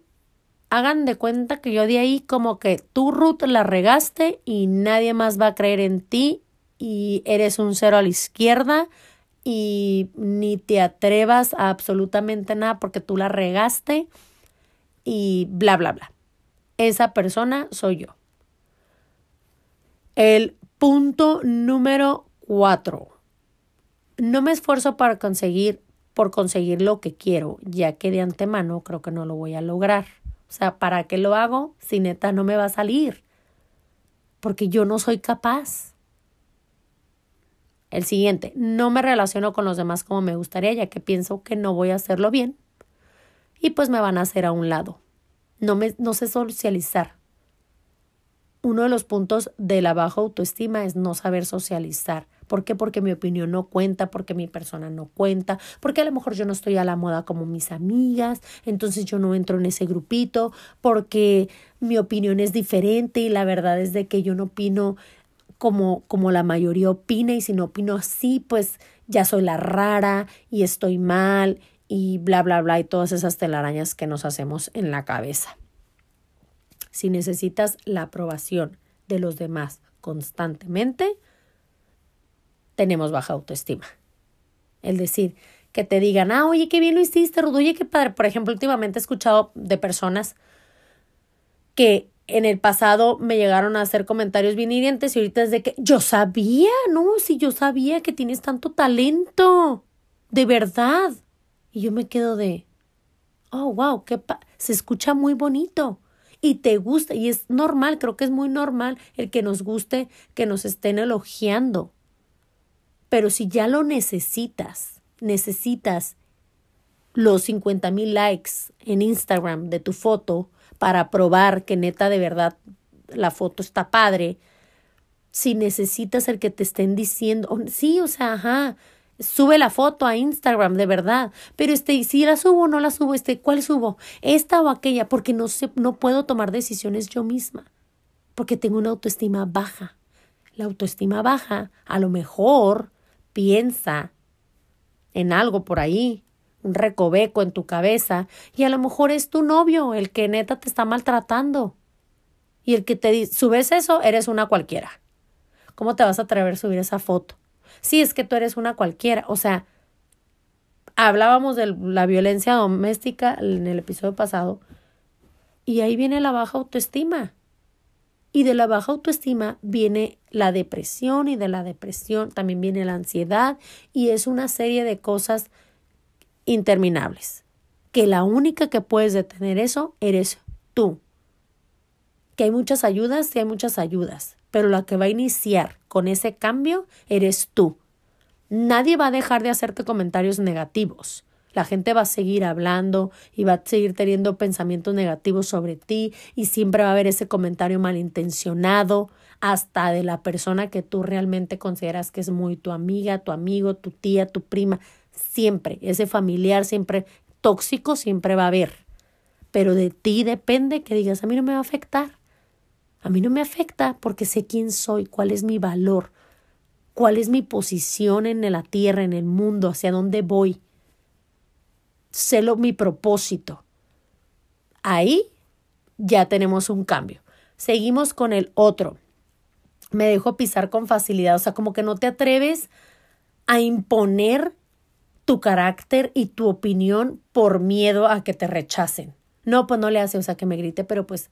hagan 0.68 1.04
de 1.04 1.16
cuenta 1.16 1.60
que 1.60 1.72
yo 1.72 1.86
de 1.86 1.98
ahí 1.98 2.20
como 2.20 2.58
que 2.58 2.82
tú 2.92 3.12
Ruth 3.12 3.42
la 3.42 3.62
regaste 3.62 4.40
y 4.44 4.66
nadie 4.66 5.14
más 5.14 5.40
va 5.40 5.48
a 5.48 5.54
creer 5.54 5.80
en 5.80 6.00
ti 6.00 6.42
y 6.78 7.22
eres 7.24 7.58
un 7.58 7.74
cero 7.76 7.96
a 7.96 8.02
la 8.02 8.08
izquierda 8.08 8.88
y 9.44 10.10
ni 10.16 10.56
te 10.56 10.80
atrevas 10.80 11.54
a 11.54 11.70
absolutamente 11.70 12.54
nada 12.56 12.80
porque 12.80 13.00
tú 13.00 13.16
la 13.16 13.28
regaste 13.28 14.08
y 15.04 15.46
bla 15.48 15.76
bla 15.76 15.92
bla. 15.92 16.12
Esa 16.76 17.12
persona 17.12 17.68
soy 17.70 17.98
yo. 17.98 18.16
El 20.16 20.56
punto 20.78 21.40
número 21.44 22.26
cuatro. 22.40 23.11
No 24.18 24.42
me 24.42 24.52
esfuerzo 24.52 24.96
para 24.96 25.18
conseguir, 25.18 25.82
por 26.14 26.30
conseguir 26.30 26.82
lo 26.82 27.00
que 27.00 27.14
quiero, 27.14 27.58
ya 27.62 27.94
que 27.94 28.10
de 28.10 28.20
antemano 28.20 28.82
creo 28.82 29.02
que 29.02 29.10
no 29.10 29.26
lo 29.26 29.34
voy 29.34 29.54
a 29.54 29.60
lograr. 29.60 30.06
O 30.48 30.52
sea, 30.52 30.78
¿para 30.78 31.04
qué 31.04 31.16
lo 31.16 31.34
hago 31.34 31.74
si 31.78 31.98
neta 31.98 32.32
no 32.32 32.44
me 32.44 32.56
va 32.56 32.66
a 32.66 32.68
salir? 32.68 33.22
Porque 34.40 34.68
yo 34.68 34.84
no 34.84 34.98
soy 34.98 35.18
capaz. 35.18 35.94
El 37.90 38.04
siguiente, 38.04 38.52
no 38.56 38.90
me 38.90 39.02
relaciono 39.02 39.52
con 39.52 39.64
los 39.64 39.76
demás 39.76 40.04
como 40.04 40.20
me 40.20 40.36
gustaría, 40.36 40.72
ya 40.72 40.86
que 40.86 41.00
pienso 41.00 41.42
que 41.42 41.56
no 41.56 41.74
voy 41.74 41.90
a 41.90 41.94
hacerlo 41.94 42.30
bien. 42.30 42.56
Y 43.60 43.70
pues 43.70 43.88
me 43.88 44.00
van 44.00 44.18
a 44.18 44.22
hacer 44.22 44.44
a 44.44 44.52
un 44.52 44.68
lado. 44.68 44.98
No, 45.58 45.76
me, 45.76 45.94
no 45.98 46.12
sé 46.12 46.26
socializar. 46.26 47.14
Uno 48.62 48.82
de 48.82 48.88
los 48.88 49.04
puntos 49.04 49.52
de 49.58 49.82
la 49.82 49.94
baja 49.94 50.20
autoestima 50.20 50.84
es 50.84 50.96
no 50.96 51.14
saber 51.14 51.46
socializar. 51.46 52.26
¿Por 52.52 52.64
qué? 52.64 52.74
Porque 52.74 53.00
mi 53.00 53.12
opinión 53.12 53.50
no 53.50 53.68
cuenta, 53.68 54.10
porque 54.10 54.34
mi 54.34 54.46
persona 54.46 54.90
no 54.90 55.06
cuenta, 55.06 55.58
porque 55.80 56.02
a 56.02 56.04
lo 56.04 56.12
mejor 56.12 56.34
yo 56.34 56.44
no 56.44 56.52
estoy 56.52 56.76
a 56.76 56.84
la 56.84 56.96
moda 56.96 57.24
como 57.24 57.46
mis 57.46 57.72
amigas, 57.72 58.42
entonces 58.66 59.06
yo 59.06 59.18
no 59.18 59.34
entro 59.34 59.58
en 59.58 59.64
ese 59.64 59.86
grupito, 59.86 60.52
porque 60.82 61.48
mi 61.80 61.96
opinión 61.96 62.40
es 62.40 62.52
diferente 62.52 63.20
y 63.20 63.30
la 63.30 63.46
verdad 63.46 63.80
es 63.80 63.94
de 63.94 64.06
que 64.06 64.22
yo 64.22 64.34
no 64.34 64.42
opino 64.42 64.98
como, 65.56 66.02
como 66.08 66.30
la 66.30 66.42
mayoría 66.42 66.90
opina 66.90 67.32
y 67.32 67.40
si 67.40 67.54
no 67.54 67.64
opino 67.64 67.96
así, 67.96 68.38
pues 68.38 68.78
ya 69.06 69.24
soy 69.24 69.40
la 69.40 69.56
rara 69.56 70.26
y 70.50 70.62
estoy 70.62 70.98
mal 70.98 71.58
y 71.88 72.18
bla, 72.18 72.42
bla, 72.42 72.60
bla, 72.60 72.78
y 72.78 72.84
todas 72.84 73.12
esas 73.12 73.38
telarañas 73.38 73.94
que 73.94 74.06
nos 74.06 74.26
hacemos 74.26 74.70
en 74.74 74.90
la 74.90 75.06
cabeza. 75.06 75.56
Si 76.90 77.08
necesitas 77.08 77.78
la 77.86 78.02
aprobación 78.02 78.76
de 79.08 79.20
los 79.20 79.36
demás 79.36 79.80
constantemente, 80.02 81.16
tenemos 82.74 83.10
baja 83.10 83.32
autoestima. 83.32 83.86
Es 84.82 84.98
decir, 84.98 85.34
que 85.72 85.84
te 85.84 86.00
digan, 86.00 86.32
ah, 86.32 86.46
oye, 86.46 86.68
qué 86.68 86.80
bien 86.80 86.94
lo 86.94 87.00
hiciste, 87.00 87.40
Rudo, 87.40 87.58
oye, 87.58 87.74
qué 87.74 87.84
padre. 87.84 88.10
Por 88.10 88.26
ejemplo, 88.26 88.52
últimamente 88.52 88.98
he 88.98 89.00
escuchado 89.00 89.52
de 89.54 89.78
personas 89.78 90.36
que 91.74 92.10
en 92.26 92.44
el 92.44 92.58
pasado 92.58 93.18
me 93.18 93.36
llegaron 93.36 93.76
a 93.76 93.82
hacer 93.82 94.04
comentarios 94.04 94.54
bien 94.54 94.72
y 94.72 94.86
ahorita 94.86 95.42
es 95.42 95.50
de 95.50 95.62
que 95.62 95.74
yo 95.78 96.00
sabía, 96.00 96.70
no, 96.90 97.18
si 97.18 97.36
yo 97.36 97.50
sabía 97.50 98.00
que 98.00 98.12
tienes 98.12 98.40
tanto 98.40 98.70
talento, 98.70 99.84
de 100.30 100.46
verdad. 100.46 101.12
Y 101.72 101.80
yo 101.82 101.92
me 101.92 102.06
quedo 102.06 102.36
de, 102.36 102.66
oh, 103.50 103.72
wow, 103.72 104.04
qué 104.04 104.20
se 104.58 104.72
escucha 104.72 105.14
muy 105.14 105.34
bonito 105.34 105.98
y 106.40 106.56
te 106.56 106.76
gusta 106.76 107.14
y 107.14 107.28
es 107.28 107.44
normal, 107.48 107.98
creo 107.98 108.16
que 108.16 108.24
es 108.24 108.30
muy 108.30 108.48
normal 108.48 108.98
el 109.16 109.30
que 109.30 109.42
nos 109.42 109.62
guste, 109.62 110.08
que 110.34 110.44
nos 110.44 110.64
estén 110.64 110.98
elogiando. 110.98 111.92
Pero 113.12 113.28
si 113.28 113.46
ya 113.46 113.68
lo 113.68 113.84
necesitas, 113.84 115.02
necesitas 115.20 116.16
los 117.12 117.42
50 117.42 117.90
mil 117.90 118.14
likes 118.14 118.72
en 118.80 119.02
Instagram 119.02 119.68
de 119.68 119.80
tu 119.80 119.92
foto 119.92 120.48
para 120.78 121.10
probar 121.10 121.66
que 121.66 121.76
neta 121.76 122.08
de 122.08 122.18
verdad 122.18 122.56
la 123.08 123.30
foto 123.30 123.62
está 123.62 123.90
padre, 123.90 124.38
si 125.30 125.54
necesitas 125.54 126.26
el 126.26 126.38
que 126.38 126.48
te 126.48 126.62
estén 126.62 126.96
diciendo, 126.96 127.54
sí, 127.66 128.00
o 128.00 128.08
sea, 128.08 128.32
ajá, 128.32 128.76
sube 129.18 129.58
la 129.58 129.68
foto 129.68 130.06
a 130.06 130.16
Instagram, 130.16 130.72
de 130.76 130.86
verdad. 130.86 131.32
Pero 131.54 131.74
este, 131.74 132.02
si 132.04 132.24
la 132.24 132.38
subo 132.38 132.62
o 132.62 132.68
no 132.68 132.80
la 132.80 132.90
subo, 132.90 133.12
este, 133.12 133.40
¿cuál 133.40 133.62
subo? 133.62 133.98
Esta 134.22 134.62
o 134.62 134.70
aquella, 134.70 135.10
porque 135.10 135.34
no 135.34 135.48
sé, 135.48 135.70
no 135.74 135.96
puedo 135.96 136.24
tomar 136.24 136.50
decisiones 136.50 137.10
yo 137.10 137.24
misma. 137.24 137.70
Porque 138.34 138.56
tengo 138.56 138.78
una 138.78 138.88
autoestima 138.88 139.44
baja. 139.44 139.98
La 140.54 140.64
autoestima 140.64 141.20
baja, 141.20 141.70
a 141.84 141.98
lo 141.98 142.08
mejor 142.08 142.90
piensa 143.32 144.12
en 145.14 145.32
algo 145.32 145.64
por 145.64 145.80
ahí, 145.80 146.24
un 146.62 146.74
recoveco 146.74 147.42
en 147.42 147.52
tu 147.52 147.66
cabeza, 147.66 148.28
y 148.56 148.64
a 148.64 148.68
lo 148.68 148.78
mejor 148.78 149.10
es 149.10 149.30
tu 149.30 149.42
novio 149.42 149.94
el 149.94 150.10
que 150.10 150.28
neta 150.28 150.60
te 150.60 150.68
está 150.68 150.84
maltratando. 150.84 151.76
Y 152.64 152.74
el 152.74 152.84
que 152.84 152.96
te 152.96 153.10
dice, 153.10 153.34
subes 153.34 153.72
eso, 153.72 154.02
eres 154.02 154.28
una 154.28 154.46
cualquiera. 154.46 155.00
¿Cómo 155.74 155.96
te 155.96 156.04
vas 156.04 156.18
a 156.18 156.22
atrever 156.22 156.54
a 156.54 156.56
subir 156.56 156.78
esa 156.78 156.98
foto? 156.98 157.36
sí, 157.80 158.00
es 158.00 158.14
que 158.14 158.24
tú 158.24 158.36
eres 158.36 158.56
una 158.56 158.74
cualquiera. 158.74 159.24
O 159.28 159.36
sea, 159.36 159.66
hablábamos 160.96 161.56
de 161.56 161.66
la 161.66 162.06
violencia 162.06 162.54
doméstica 162.54 163.36
en 163.38 163.66
el 163.66 163.78
episodio 163.78 164.14
pasado 164.14 164.60
y 165.64 165.80
ahí 165.80 165.96
viene 165.96 166.20
la 166.20 166.32
baja 166.32 166.58
autoestima. 166.58 167.32
Y 168.32 168.44
de 168.44 168.54
la 168.54 168.66
baja 168.66 168.92
autoestima 168.92 169.58
viene 169.60 170.18
la 170.30 170.52
depresión 170.52 171.28
y 171.28 171.36
de 171.36 171.48
la 171.48 171.62
depresión 171.62 172.30
también 172.30 172.60
viene 172.60 172.84
la 172.84 172.94
ansiedad 172.94 173.58
y 173.92 174.08
es 174.08 174.26
una 174.26 174.48
serie 174.48 174.84
de 174.84 174.98
cosas 174.98 175.50
interminables. 176.46 177.44
Que 177.92 178.06
la 178.06 178.24
única 178.24 178.68
que 178.68 178.80
puedes 178.80 179.12
detener 179.12 179.58
eso 179.58 179.94
eres 180.00 180.38
tú. 180.72 180.98
Que 182.36 182.44
hay 182.44 182.50
muchas 182.50 182.84
ayudas, 182.84 183.26
sí 183.26 183.38
hay 183.38 183.44
muchas 183.44 183.78
ayudas, 183.78 184.36
pero 184.50 184.68
la 184.68 184.84
que 184.84 184.96
va 184.96 185.04
a 185.04 185.10
iniciar 185.10 185.78
con 185.88 186.08
ese 186.08 186.34
cambio 186.34 186.86
eres 187.08 187.50
tú. 187.52 187.76
Nadie 188.48 188.96
va 188.96 189.08
a 189.08 189.10
dejar 189.10 189.42
de 189.42 189.50
hacerte 189.50 189.84
comentarios 189.84 190.38
negativos. 190.38 191.24
La 191.52 191.64
gente 191.64 191.92
va 191.92 192.02
a 192.02 192.06
seguir 192.06 192.44
hablando 192.44 193.10
y 193.34 193.44
va 193.44 193.54
a 193.54 193.62
seguir 193.64 193.94
teniendo 193.94 194.36
pensamientos 194.36 194.94
negativos 194.94 195.46
sobre 195.46 195.76
ti 195.76 196.12
y 196.34 196.46
siempre 196.46 196.82
va 196.82 196.90
a 196.90 196.92
haber 196.92 197.06
ese 197.06 197.28
comentario 197.28 197.78
malintencionado 197.78 199.10
hasta 199.40 199.90
de 199.90 200.04
la 200.04 200.22
persona 200.22 200.70
que 200.70 200.82
tú 200.82 201.02
realmente 201.02 201.58
consideras 201.58 202.12
que 202.12 202.20
es 202.20 202.30
muy 202.30 202.56
tu 202.56 202.70
amiga, 202.70 203.18
tu 203.18 203.32
amigo, 203.32 203.74
tu 203.74 203.90
tía, 203.90 204.26
tu 204.26 204.40
prima. 204.40 204.78
Siempre, 205.10 205.78
ese 205.82 206.06
familiar 206.06 206.64
siempre 206.64 207.06
tóxico 207.40 207.96
siempre 207.96 208.36
va 208.36 208.44
a 208.44 208.48
haber. 208.48 208.86
Pero 209.50 209.74
de 209.74 209.90
ti 209.90 210.24
depende 210.24 210.82
que 210.82 210.94
digas, 210.94 211.22
a 211.22 211.26
mí 211.26 211.36
no 211.36 211.42
me 211.42 211.52
va 211.52 211.58
a 211.58 211.62
afectar. 211.62 212.18
A 213.02 213.10
mí 213.10 213.20
no 213.20 213.30
me 213.30 213.40
afecta 213.40 213.98
porque 214.00 214.24
sé 214.24 214.46
quién 214.46 214.70
soy, 214.70 215.06
cuál 215.06 215.32
es 215.32 215.42
mi 215.42 215.58
valor, 215.58 216.12
cuál 216.94 217.18
es 217.18 217.28
mi 217.28 217.42
posición 217.42 218.26
en 218.26 218.50
la 218.50 218.62
tierra, 218.62 219.02
en 219.02 219.12
el 219.12 219.24
mundo, 219.24 219.68
hacia 219.68 219.90
dónde 219.90 220.22
voy. 220.22 220.60
Sé 222.12 222.42
lo, 222.42 222.56
mi 222.56 222.72
propósito. 222.72 223.64
Ahí 224.82 225.24
ya 225.98 226.26
tenemos 226.28 226.70
un 226.70 226.84
cambio. 226.84 227.20
Seguimos 227.56 228.14
con 228.14 228.32
el 228.32 228.52
otro. 228.54 228.96
Me 229.90 230.06
dejo 230.06 230.36
pisar 230.36 230.70
con 230.70 230.86
facilidad, 230.86 231.36
o 231.36 231.38
sea, 231.38 231.54
como 231.54 231.72
que 231.72 231.82
no 231.82 231.96
te 231.96 232.06
atreves 232.06 232.70
a 233.46 233.60
imponer 233.60 234.54
tu 235.24 235.40
carácter 235.40 236.10
y 236.14 236.26
tu 236.26 236.48
opinión 236.48 237.20
por 237.32 237.60
miedo 237.60 238.08
a 238.08 238.24
que 238.24 238.34
te 238.34 238.46
rechacen. 238.46 239.14
No, 239.44 239.66
pues 239.66 239.80
no 239.80 239.90
le 239.90 240.00
hace, 240.00 240.18
o 240.18 240.22
sea, 240.22 240.36
que 240.36 240.46
me 240.46 240.56
grite, 240.56 240.84
pero 240.84 241.06
pues, 241.06 241.30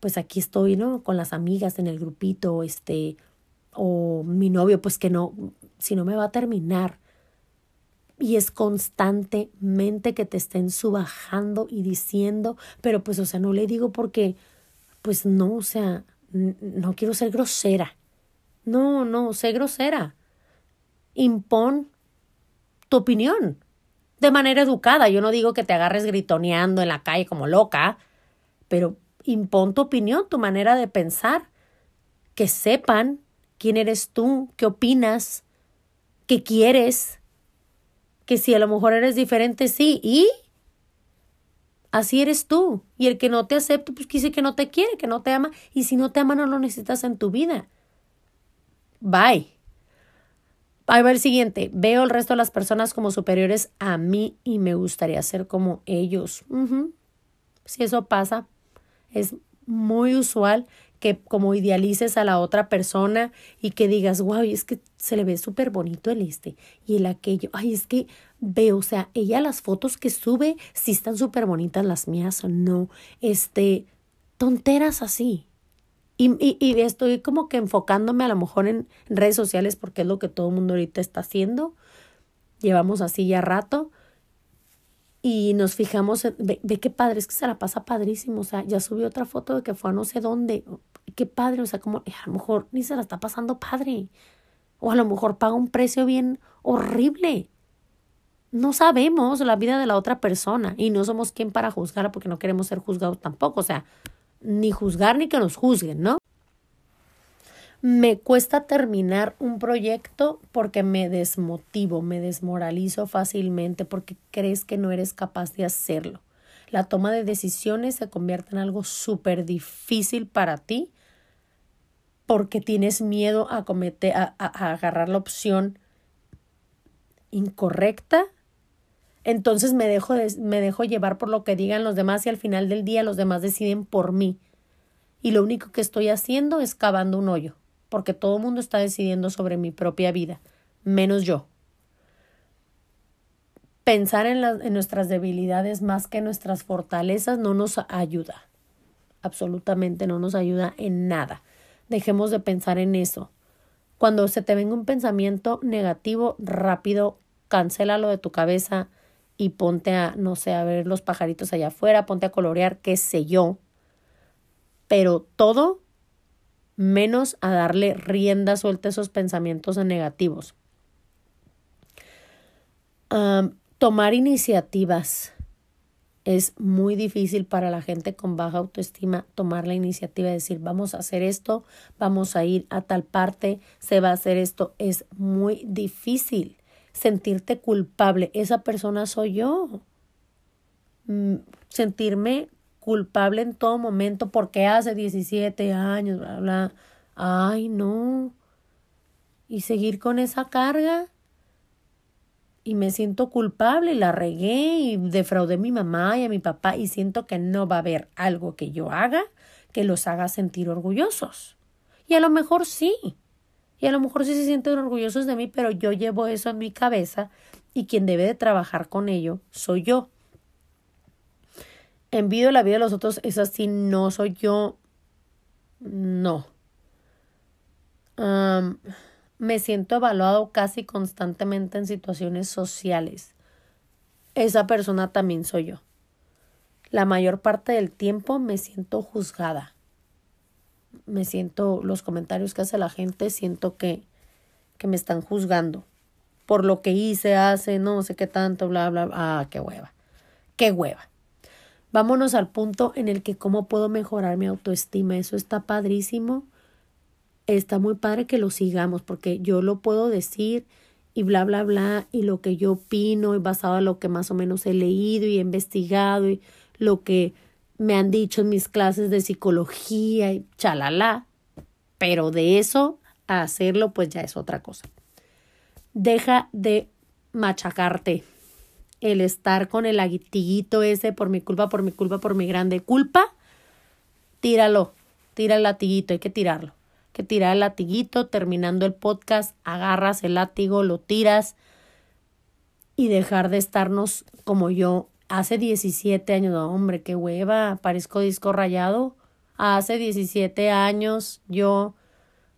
pues 0.00 0.18
aquí 0.18 0.38
estoy, 0.38 0.76
¿no? 0.76 1.02
Con 1.02 1.16
las 1.16 1.32
amigas 1.32 1.78
en 1.78 1.86
el 1.86 1.98
grupito, 1.98 2.62
este, 2.62 3.16
o 3.72 4.22
mi 4.24 4.50
novio, 4.50 4.80
pues 4.80 4.98
que 4.98 5.10
no, 5.10 5.34
si 5.78 5.96
no 5.96 6.04
me 6.04 6.16
va 6.16 6.24
a 6.24 6.32
terminar. 6.32 6.98
Y 8.18 8.36
es 8.36 8.50
constantemente 8.50 10.14
que 10.14 10.24
te 10.24 10.36
estén 10.36 10.70
subajando 10.70 11.66
y 11.68 11.82
diciendo, 11.82 12.56
pero 12.80 13.04
pues, 13.04 13.18
o 13.18 13.26
sea, 13.26 13.40
no 13.40 13.52
le 13.52 13.66
digo 13.66 13.92
porque, 13.92 14.36
pues 15.02 15.26
no, 15.26 15.54
o 15.54 15.62
sea, 15.62 16.04
no 16.32 16.94
quiero 16.94 17.14
ser 17.14 17.30
grosera. 17.30 17.96
No, 18.64 19.04
no, 19.04 19.32
sé 19.32 19.52
grosera. 19.52 20.14
Impon 21.14 21.88
tu 22.88 22.98
opinión 22.98 23.58
de 24.20 24.30
manera 24.30 24.62
educada. 24.62 25.08
Yo 25.08 25.20
no 25.20 25.30
digo 25.30 25.52
que 25.52 25.64
te 25.64 25.72
agarres 25.72 26.04
gritoneando 26.04 26.82
en 26.82 26.88
la 26.88 27.02
calle 27.02 27.26
como 27.26 27.46
loca, 27.46 27.98
pero 28.68 28.96
impon 29.24 29.74
tu 29.74 29.82
opinión, 29.82 30.28
tu 30.28 30.38
manera 30.38 30.74
de 30.74 30.88
pensar, 30.88 31.48
que 32.34 32.48
sepan 32.48 33.20
quién 33.58 33.76
eres 33.76 34.10
tú, 34.10 34.52
qué 34.56 34.66
opinas, 34.66 35.44
qué 36.26 36.42
quieres, 36.42 37.20
que 38.26 38.36
si 38.36 38.54
a 38.54 38.58
lo 38.58 38.68
mejor 38.68 38.92
eres 38.92 39.14
diferente, 39.14 39.68
sí, 39.68 40.00
y 40.02 40.28
así 41.92 42.20
eres 42.20 42.46
tú. 42.46 42.82
Y 42.98 43.06
el 43.06 43.16
que 43.16 43.28
no 43.28 43.46
te 43.46 43.54
acepta, 43.54 43.92
pues 43.92 44.06
dice 44.08 44.32
que 44.32 44.42
no 44.42 44.54
te 44.54 44.68
quiere, 44.68 44.98
que 44.98 45.06
no 45.06 45.22
te 45.22 45.30
ama, 45.30 45.50
y 45.72 45.84
si 45.84 45.96
no 45.96 46.12
te 46.12 46.20
ama, 46.20 46.34
no 46.34 46.46
lo 46.46 46.58
necesitas 46.58 47.04
en 47.04 47.16
tu 47.16 47.30
vida. 47.30 47.68
Bye. 49.00 49.56
Ahí 50.88 51.02
va 51.02 51.10
el 51.10 51.20
siguiente. 51.20 51.70
Veo 51.72 52.04
el 52.04 52.10
resto 52.10 52.34
de 52.34 52.38
las 52.38 52.50
personas 52.50 52.94
como 52.94 53.10
superiores 53.10 53.70
a 53.78 53.96
mí 53.96 54.36
y 54.44 54.58
me 54.58 54.74
gustaría 54.74 55.22
ser 55.22 55.46
como 55.46 55.82
ellos. 55.84 56.44
Si 57.64 57.82
eso 57.82 58.06
pasa, 58.06 58.46
es 59.10 59.34
muy 59.66 60.14
usual 60.14 60.66
que 61.06 61.20
como 61.20 61.54
idealices 61.54 62.16
a 62.16 62.24
la 62.24 62.40
otra 62.40 62.68
persona 62.68 63.30
y 63.60 63.70
que 63.70 63.86
digas, 63.86 64.20
wow, 64.20 64.42
es 64.42 64.64
que 64.64 64.80
se 64.96 65.16
le 65.16 65.22
ve 65.22 65.36
súper 65.36 65.70
bonito 65.70 66.10
el 66.10 66.20
este 66.20 66.56
y 66.84 66.96
el 66.96 67.06
aquello. 67.06 67.48
Ay, 67.52 67.74
es 67.74 67.86
que 67.86 68.08
veo, 68.40 68.78
o 68.78 68.82
sea, 68.82 69.08
ella 69.14 69.40
las 69.40 69.62
fotos 69.62 69.98
que 69.98 70.10
sube, 70.10 70.56
si 70.72 70.90
están 70.90 71.16
súper 71.16 71.46
bonitas 71.46 71.84
las 71.84 72.08
mías 72.08 72.42
no. 72.44 72.88
Este, 73.20 73.86
tonteras 74.36 75.00
así. 75.00 75.46
Y, 76.18 76.34
y, 76.40 76.80
estoy 76.80 77.20
como 77.20 77.48
que 77.48 77.58
enfocándome 77.58 78.24
a 78.24 78.28
lo 78.28 78.36
mejor 78.36 78.66
en 78.66 78.88
redes 79.08 79.36
sociales 79.36 79.76
porque 79.76 80.02
es 80.02 80.08
lo 80.08 80.18
que 80.18 80.28
todo 80.28 80.48
el 80.48 80.54
mundo 80.54 80.74
ahorita 80.74 81.00
está 81.00 81.20
haciendo. 81.20 81.76
Llevamos 82.60 83.00
así 83.00 83.28
ya 83.28 83.42
rato. 83.42 83.92
Y 85.22 85.54
nos 85.54 85.74
fijamos, 85.74 86.24
en, 86.24 86.36
ve, 86.38 86.80
qué 86.80 86.88
padre, 86.90 87.18
es 87.18 87.26
que 87.26 87.34
se 87.34 87.46
la 87.46 87.58
pasa 87.58 87.84
padrísimo. 87.84 88.40
O 88.40 88.44
sea, 88.44 88.64
ya 88.64 88.80
subió 88.80 89.06
otra 89.08 89.24
foto 89.24 89.56
de 89.56 89.62
que 89.62 89.74
fue 89.74 89.90
a 89.90 89.92
no 89.92 90.04
sé 90.04 90.20
dónde. 90.20 90.64
Qué 91.14 91.26
padre, 91.26 91.62
o 91.62 91.66
sea, 91.66 91.80
como 91.80 91.98
a 91.98 92.26
lo 92.26 92.32
mejor 92.32 92.66
ni 92.72 92.82
se 92.82 92.94
la 92.96 93.02
está 93.02 93.20
pasando 93.20 93.58
padre. 93.58 94.08
O 94.80 94.90
a 94.90 94.96
lo 94.96 95.04
mejor 95.04 95.38
paga 95.38 95.54
un 95.54 95.68
precio 95.68 96.04
bien 96.04 96.38
horrible. 96.62 97.48
No 98.52 98.72
sabemos 98.72 99.40
la 99.40 99.56
vida 99.56 99.78
de 99.78 99.86
la 99.86 99.96
otra 99.96 100.20
persona 100.20 100.74
y 100.76 100.90
no 100.90 101.04
somos 101.04 101.32
quien 101.32 101.50
para 101.52 101.70
juzgar 101.70 102.12
porque 102.12 102.28
no 102.28 102.38
queremos 102.38 102.66
ser 102.66 102.78
juzgados 102.78 103.20
tampoco. 103.20 103.60
O 103.60 103.62
sea, 103.62 103.84
ni 104.40 104.70
juzgar 104.72 105.16
ni 105.18 105.28
que 105.28 105.38
nos 105.38 105.56
juzguen, 105.56 106.02
¿no? 106.02 106.18
Me 107.82 108.18
cuesta 108.18 108.62
terminar 108.62 109.36
un 109.38 109.58
proyecto 109.58 110.40
porque 110.50 110.82
me 110.82 111.08
desmotivo, 111.08 112.02
me 112.02 112.20
desmoralizo 112.20 113.06
fácilmente 113.06 113.84
porque 113.84 114.16
crees 114.30 114.64
que 114.64 114.76
no 114.76 114.90
eres 114.90 115.12
capaz 115.12 115.52
de 115.52 115.64
hacerlo. 115.64 116.20
La 116.70 116.84
toma 116.84 117.12
de 117.12 117.22
decisiones 117.22 117.96
se 117.96 118.08
convierte 118.08 118.52
en 118.52 118.58
algo 118.58 118.82
súper 118.82 119.44
difícil 119.44 120.26
para 120.26 120.56
ti 120.56 120.90
porque 122.26 122.60
tienes 122.60 123.00
miedo 123.00 123.50
a, 123.50 123.64
cometer, 123.64 124.14
a, 124.14 124.34
agarrar 124.38 125.08
la 125.08 125.18
opción 125.18 125.78
incorrecta 127.30 128.26
entonces 129.26 129.72
me 129.72 129.88
dejo, 129.88 130.14
me 130.38 130.60
dejo 130.60 130.84
llevar 130.84 131.18
por 131.18 131.28
lo 131.28 131.42
que 131.42 131.56
digan 131.56 131.82
los 131.82 131.96
demás 131.96 132.24
y 132.24 132.28
al 132.28 132.36
final 132.36 132.68
del 132.68 132.84
día 132.84 133.02
los 133.02 133.16
demás 133.16 133.42
deciden 133.42 133.84
por 133.84 134.12
mí. 134.12 134.38
Y 135.20 135.32
lo 135.32 135.42
único 135.42 135.72
que 135.72 135.80
estoy 135.80 136.10
haciendo 136.10 136.60
es 136.60 136.76
cavando 136.76 137.18
un 137.18 137.28
hoyo, 137.28 137.56
porque 137.88 138.14
todo 138.14 138.36
el 138.36 138.42
mundo 138.44 138.60
está 138.60 138.78
decidiendo 138.78 139.28
sobre 139.30 139.56
mi 139.56 139.72
propia 139.72 140.12
vida, 140.12 140.40
menos 140.84 141.24
yo. 141.24 141.48
Pensar 143.82 144.26
en, 144.26 144.44
en 144.44 144.72
nuestras 144.72 145.08
debilidades 145.08 145.82
más 145.82 146.06
que 146.06 146.18
en 146.18 146.24
nuestras 146.24 146.62
fortalezas 146.62 147.36
no 147.36 147.52
nos 147.52 147.80
ayuda. 147.88 148.46
Absolutamente 149.22 150.06
no 150.06 150.20
nos 150.20 150.36
ayuda 150.36 150.72
en 150.76 151.08
nada. 151.08 151.42
Dejemos 151.88 152.30
de 152.30 152.40
pensar 152.40 152.78
en 152.78 152.94
eso. 152.94 153.30
Cuando 153.98 154.28
se 154.28 154.42
te 154.42 154.54
venga 154.54 154.74
un 154.74 154.84
pensamiento 154.84 155.60
negativo, 155.62 156.36
rápido, 156.38 157.18
cancélalo 157.48 158.08
de 158.08 158.18
tu 158.18 158.30
cabeza, 158.30 158.88
y 159.36 159.50
ponte 159.50 159.92
a, 159.92 160.14
no 160.16 160.36
sé, 160.36 160.54
a 160.54 160.64
ver 160.64 160.86
los 160.86 161.02
pajaritos 161.02 161.52
allá 161.52 161.68
afuera, 161.68 162.06
ponte 162.06 162.26
a 162.26 162.32
colorear, 162.32 162.78
qué 162.78 162.96
sé 162.96 163.26
yo. 163.26 163.58
Pero 164.88 165.26
todo 165.36 165.82
menos 166.76 167.36
a 167.40 167.50
darle 167.50 167.94
rienda 167.94 168.56
suelta 168.56 168.88
a 168.88 168.90
esos 168.90 169.08
pensamientos 169.08 169.76
negativos. 169.78 170.54
tomar 173.78 174.14
iniciativas. 174.14 175.32
Es 176.26 176.54
muy 176.58 176.96
difícil 176.96 177.46
para 177.46 177.70
la 177.70 177.80
gente 177.82 178.16
con 178.16 178.36
baja 178.36 178.58
autoestima 178.58 179.24
tomar 179.36 179.64
la 179.68 179.74
iniciativa 179.74 180.26
de 180.26 180.34
decir 180.34 180.58
vamos 180.58 180.92
a 180.92 180.98
hacer 180.98 181.22
esto, 181.22 181.62
vamos 182.00 182.34
a 182.34 182.44
ir 182.44 182.66
a 182.68 182.82
tal 182.82 183.04
parte, 183.04 183.60
se 183.78 184.00
va 184.00 184.10
a 184.10 184.14
hacer 184.14 184.36
esto. 184.36 184.74
Es 184.78 185.04
muy 185.16 185.62
difícil 185.64 186.56
sentirte 186.92 187.60
culpable. 187.60 188.32
Esa 188.34 188.62
persona 188.62 189.06
soy 189.06 189.34
yo. 189.34 189.82
Mm, 191.04 191.36
sentirme 191.68 192.48
culpable 192.80 193.42
en 193.42 193.54
todo 193.54 193.78
momento 193.78 194.32
porque 194.32 194.66
hace 194.66 194.96
17 194.96 195.72
años, 195.72 196.18
bla, 196.18 196.40
bla. 196.40 196.72
Ay, 197.14 197.68
no. 197.68 198.34
Y 199.46 199.60
seguir 199.60 200.00
con 200.00 200.18
esa 200.18 200.46
carga. 200.46 201.06
Y 202.66 202.74
me 202.74 202.90
siento 202.90 203.30
culpable, 203.30 203.94
la 203.94 204.10
regué 204.10 204.80
y 204.80 204.96
defraudé 204.96 205.54
a 205.54 205.56
mi 205.56 205.70
mamá 205.70 206.18
y 206.18 206.24
a 206.24 206.28
mi 206.28 206.40
papá 206.40 206.74
y 206.74 206.88
siento 206.88 207.24
que 207.28 207.38
no 207.38 207.68
va 207.68 207.76
a 207.76 207.78
haber 207.78 208.08
algo 208.16 208.56
que 208.56 208.72
yo 208.72 208.90
haga 208.90 209.22
que 209.70 209.84
los 209.84 210.08
haga 210.08 210.26
sentir 210.26 210.68
orgullosos. 210.68 211.56
Y 212.08 212.14
a 212.14 212.20
lo 212.20 212.28
mejor 212.28 212.66
sí, 212.66 212.92
y 213.78 213.86
a 213.86 213.92
lo 213.92 214.00
mejor 214.00 214.24
sí 214.24 214.34
se 214.34 214.44
sienten 214.44 214.80
orgullosos 214.80 215.26
de 215.26 215.36
mí, 215.36 215.46
pero 215.46 215.70
yo 215.70 215.92
llevo 215.92 216.26
eso 216.26 216.50
en 216.50 216.58
mi 216.58 216.72
cabeza 216.72 217.30
y 217.72 217.86
quien 217.86 218.04
debe 218.04 218.24
de 218.24 218.34
trabajar 218.34 218.88
con 218.88 219.08
ello 219.08 219.38
soy 219.52 219.84
yo. 219.84 220.08
Envidio 222.10 222.50
la 222.50 222.64
vida 222.64 222.74
de 222.74 222.80
los 222.80 222.92
otros, 222.92 223.20
es 223.22 223.38
así, 223.38 223.68
no 223.68 224.10
soy 224.10 224.32
yo. 224.32 224.76
No. 225.78 226.48
Me 229.38 229.58
siento 229.58 229.96
evaluado 229.96 230.50
casi 230.50 230.84
constantemente 230.84 231.78
en 231.78 231.86
situaciones 231.86 232.48
sociales. 232.48 233.34
Esa 234.34 234.66
persona 234.66 235.12
también 235.12 235.44
soy 235.44 235.66
yo. 235.66 235.82
La 236.90 237.04
mayor 237.04 237.40
parte 237.40 237.72
del 237.72 237.90
tiempo 237.90 238.38
me 238.38 238.58
siento 238.58 239.02
juzgada 239.02 239.76
me 241.04 241.24
siento, 241.24 241.80
los 241.82 242.02
comentarios 242.02 242.54
que 242.54 242.62
hace 242.62 242.78
la 242.78 242.88
gente, 242.88 243.30
siento 243.30 243.76
que, 243.76 244.02
que 244.78 244.86
me 244.86 244.96
están 244.96 245.20
juzgando 245.20 245.84
por 246.46 246.64
lo 246.64 246.80
que 246.80 246.92
hice, 246.92 247.34
hace, 247.34 247.78
no 247.78 248.02
sé 248.02 248.14
qué 248.14 248.28
tanto, 248.28 248.68
bla, 248.68 248.88
bla, 248.88 249.08
ah, 249.12 249.46
qué 249.50 249.60
hueva, 249.60 249.92
qué 250.56 250.70
hueva. 250.70 251.08
Vámonos 251.90 252.34
al 252.34 252.48
punto 252.48 252.92
en 252.94 253.08
el 253.08 253.22
que 253.22 253.36
cómo 253.36 253.66
puedo 253.66 253.88
mejorar 253.88 254.36
mi 254.36 254.46
autoestima. 254.46 255.16
Eso 255.16 255.34
está 255.34 255.60
padrísimo. 255.60 256.44
Está 257.46 257.78
muy 257.78 257.94
padre 257.94 258.26
que 258.26 258.38
lo 258.38 258.50
sigamos 258.50 259.02
porque 259.02 259.38
yo 259.40 259.62
lo 259.62 259.80
puedo 259.80 260.08
decir 260.08 260.66
y 261.14 261.22
bla, 261.22 261.44
bla, 261.44 261.62
bla, 261.62 262.06
y 262.12 262.22
lo 262.22 262.40
que 262.40 262.56
yo 262.56 262.72
opino 262.72 263.34
y 263.34 263.38
basado 263.38 263.78
en 263.78 263.86
lo 263.86 263.98
que 263.98 264.08
más 264.08 264.30
o 264.30 264.34
menos 264.34 264.66
he 264.66 264.74
leído 264.74 265.26
y 265.26 265.38
he 265.38 265.40
investigado 265.40 266.28
y 266.28 266.42
lo 266.76 267.02
que 267.04 267.32
me 267.78 267.94
han 267.94 268.10
dicho 268.10 268.42
en 268.42 268.50
mis 268.50 268.68
clases 268.68 269.10
de 269.10 269.20
psicología 269.20 270.32
y 270.32 270.44
chalala, 270.58 271.26
pero 271.98 272.30
de 272.30 272.58
eso 272.58 272.98
a 273.26 273.42
hacerlo 273.42 273.92
pues 273.92 274.10
ya 274.10 274.20
es 274.20 274.36
otra 274.36 274.62
cosa. 274.62 274.86
Deja 275.94 276.50
de 276.52 276.88
machacarte 277.32 278.22
el 279.00 279.20
estar 279.20 279.68
con 279.68 279.86
el 279.86 280.00
aguitiguito 280.00 280.82
ese 280.82 281.12
por 281.12 281.28
mi 281.28 281.40
culpa, 281.40 281.68
por 281.68 281.82
mi 281.82 281.92
culpa, 281.92 282.20
por 282.20 282.34
mi 282.34 282.46
grande 282.46 282.80
culpa, 282.80 283.34
tíralo, 284.40 284.92
tira 285.34 285.56
el 285.56 285.62
latiguito, 285.62 286.12
hay 286.12 286.18
que 286.18 286.30
tirarlo. 286.30 286.75
Que 287.16 287.22
tirar 287.22 287.54
el 287.54 287.60
latiguito, 287.60 288.26
terminando 288.26 288.84
el 288.84 288.92
podcast, 288.92 289.56
agarras 289.64 290.22
el 290.22 290.34
látigo, 290.34 290.82
lo 290.82 291.00
tiras 291.00 291.56
y 292.94 293.08
dejar 293.08 293.48
de 293.48 293.56
estarnos 293.56 294.26
como 294.44 294.68
yo 294.68 295.08
hace 295.28 295.56
17 295.56 296.34
años, 296.34 296.54
hombre, 296.54 297.00
qué 297.00 297.16
hueva, 297.16 297.78
parezco 297.80 298.20
disco 298.20 298.52
rayado. 298.52 299.16
Hace 299.56 299.96
17 299.96 300.70
años 300.70 301.40
yo, 301.48 301.94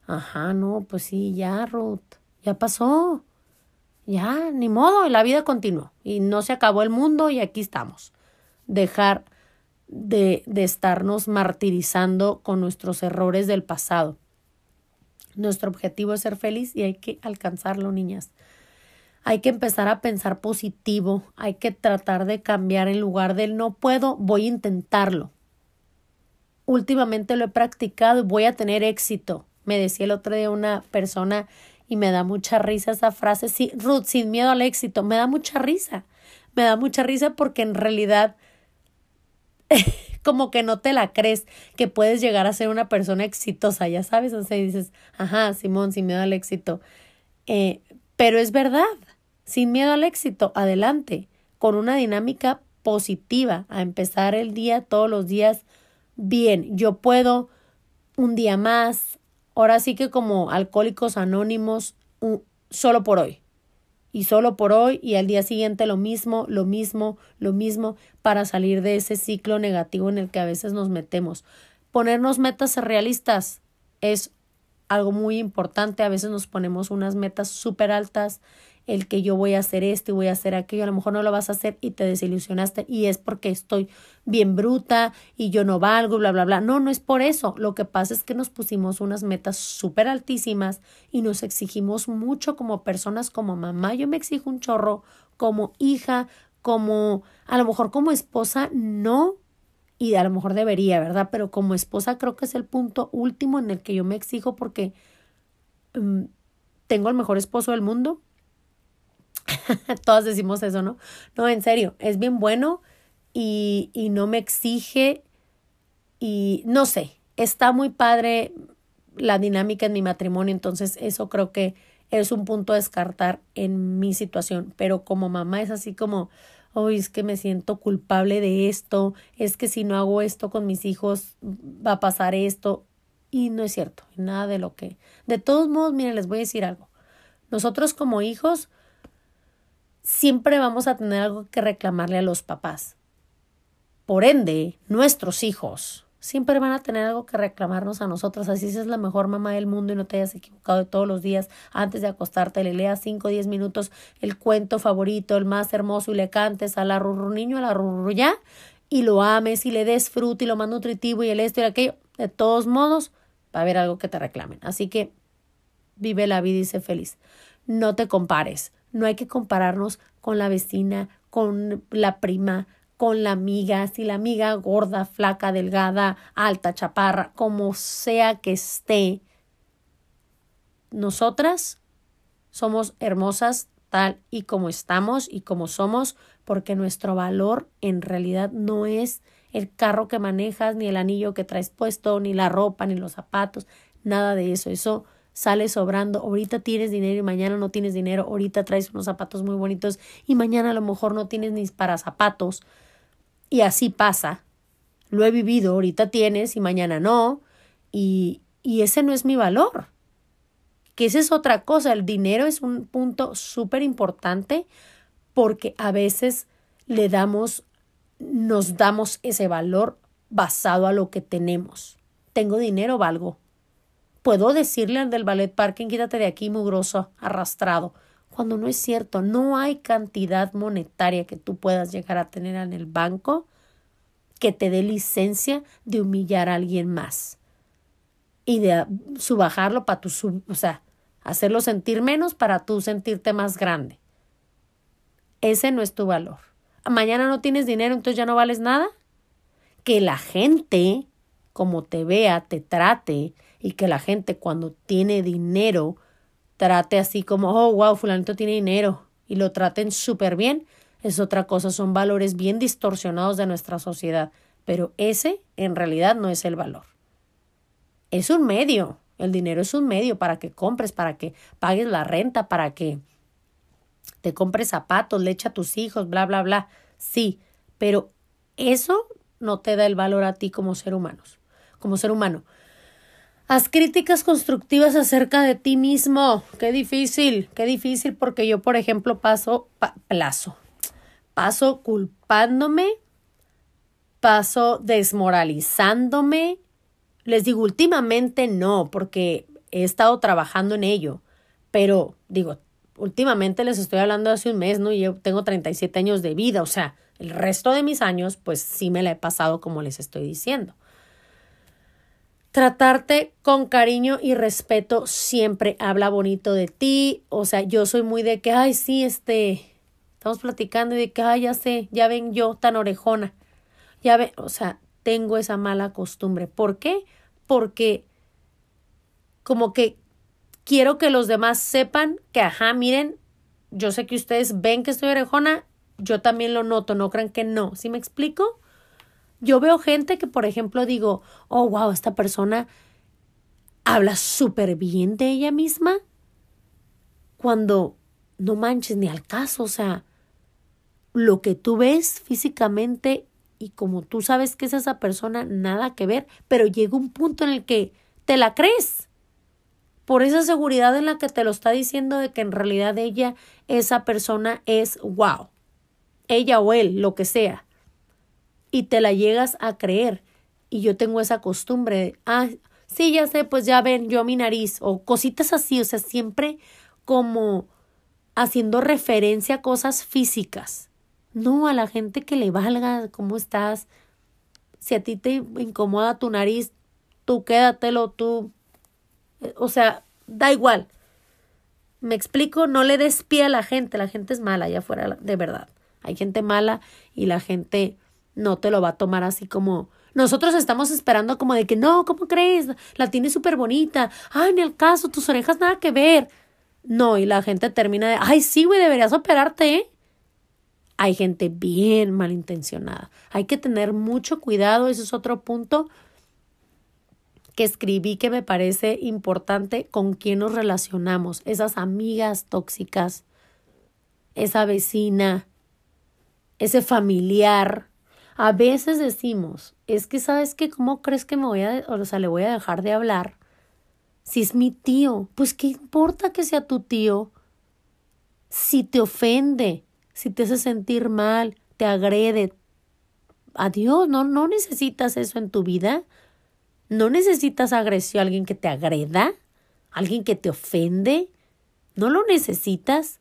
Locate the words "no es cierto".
133.51-134.05, 228.57-229.21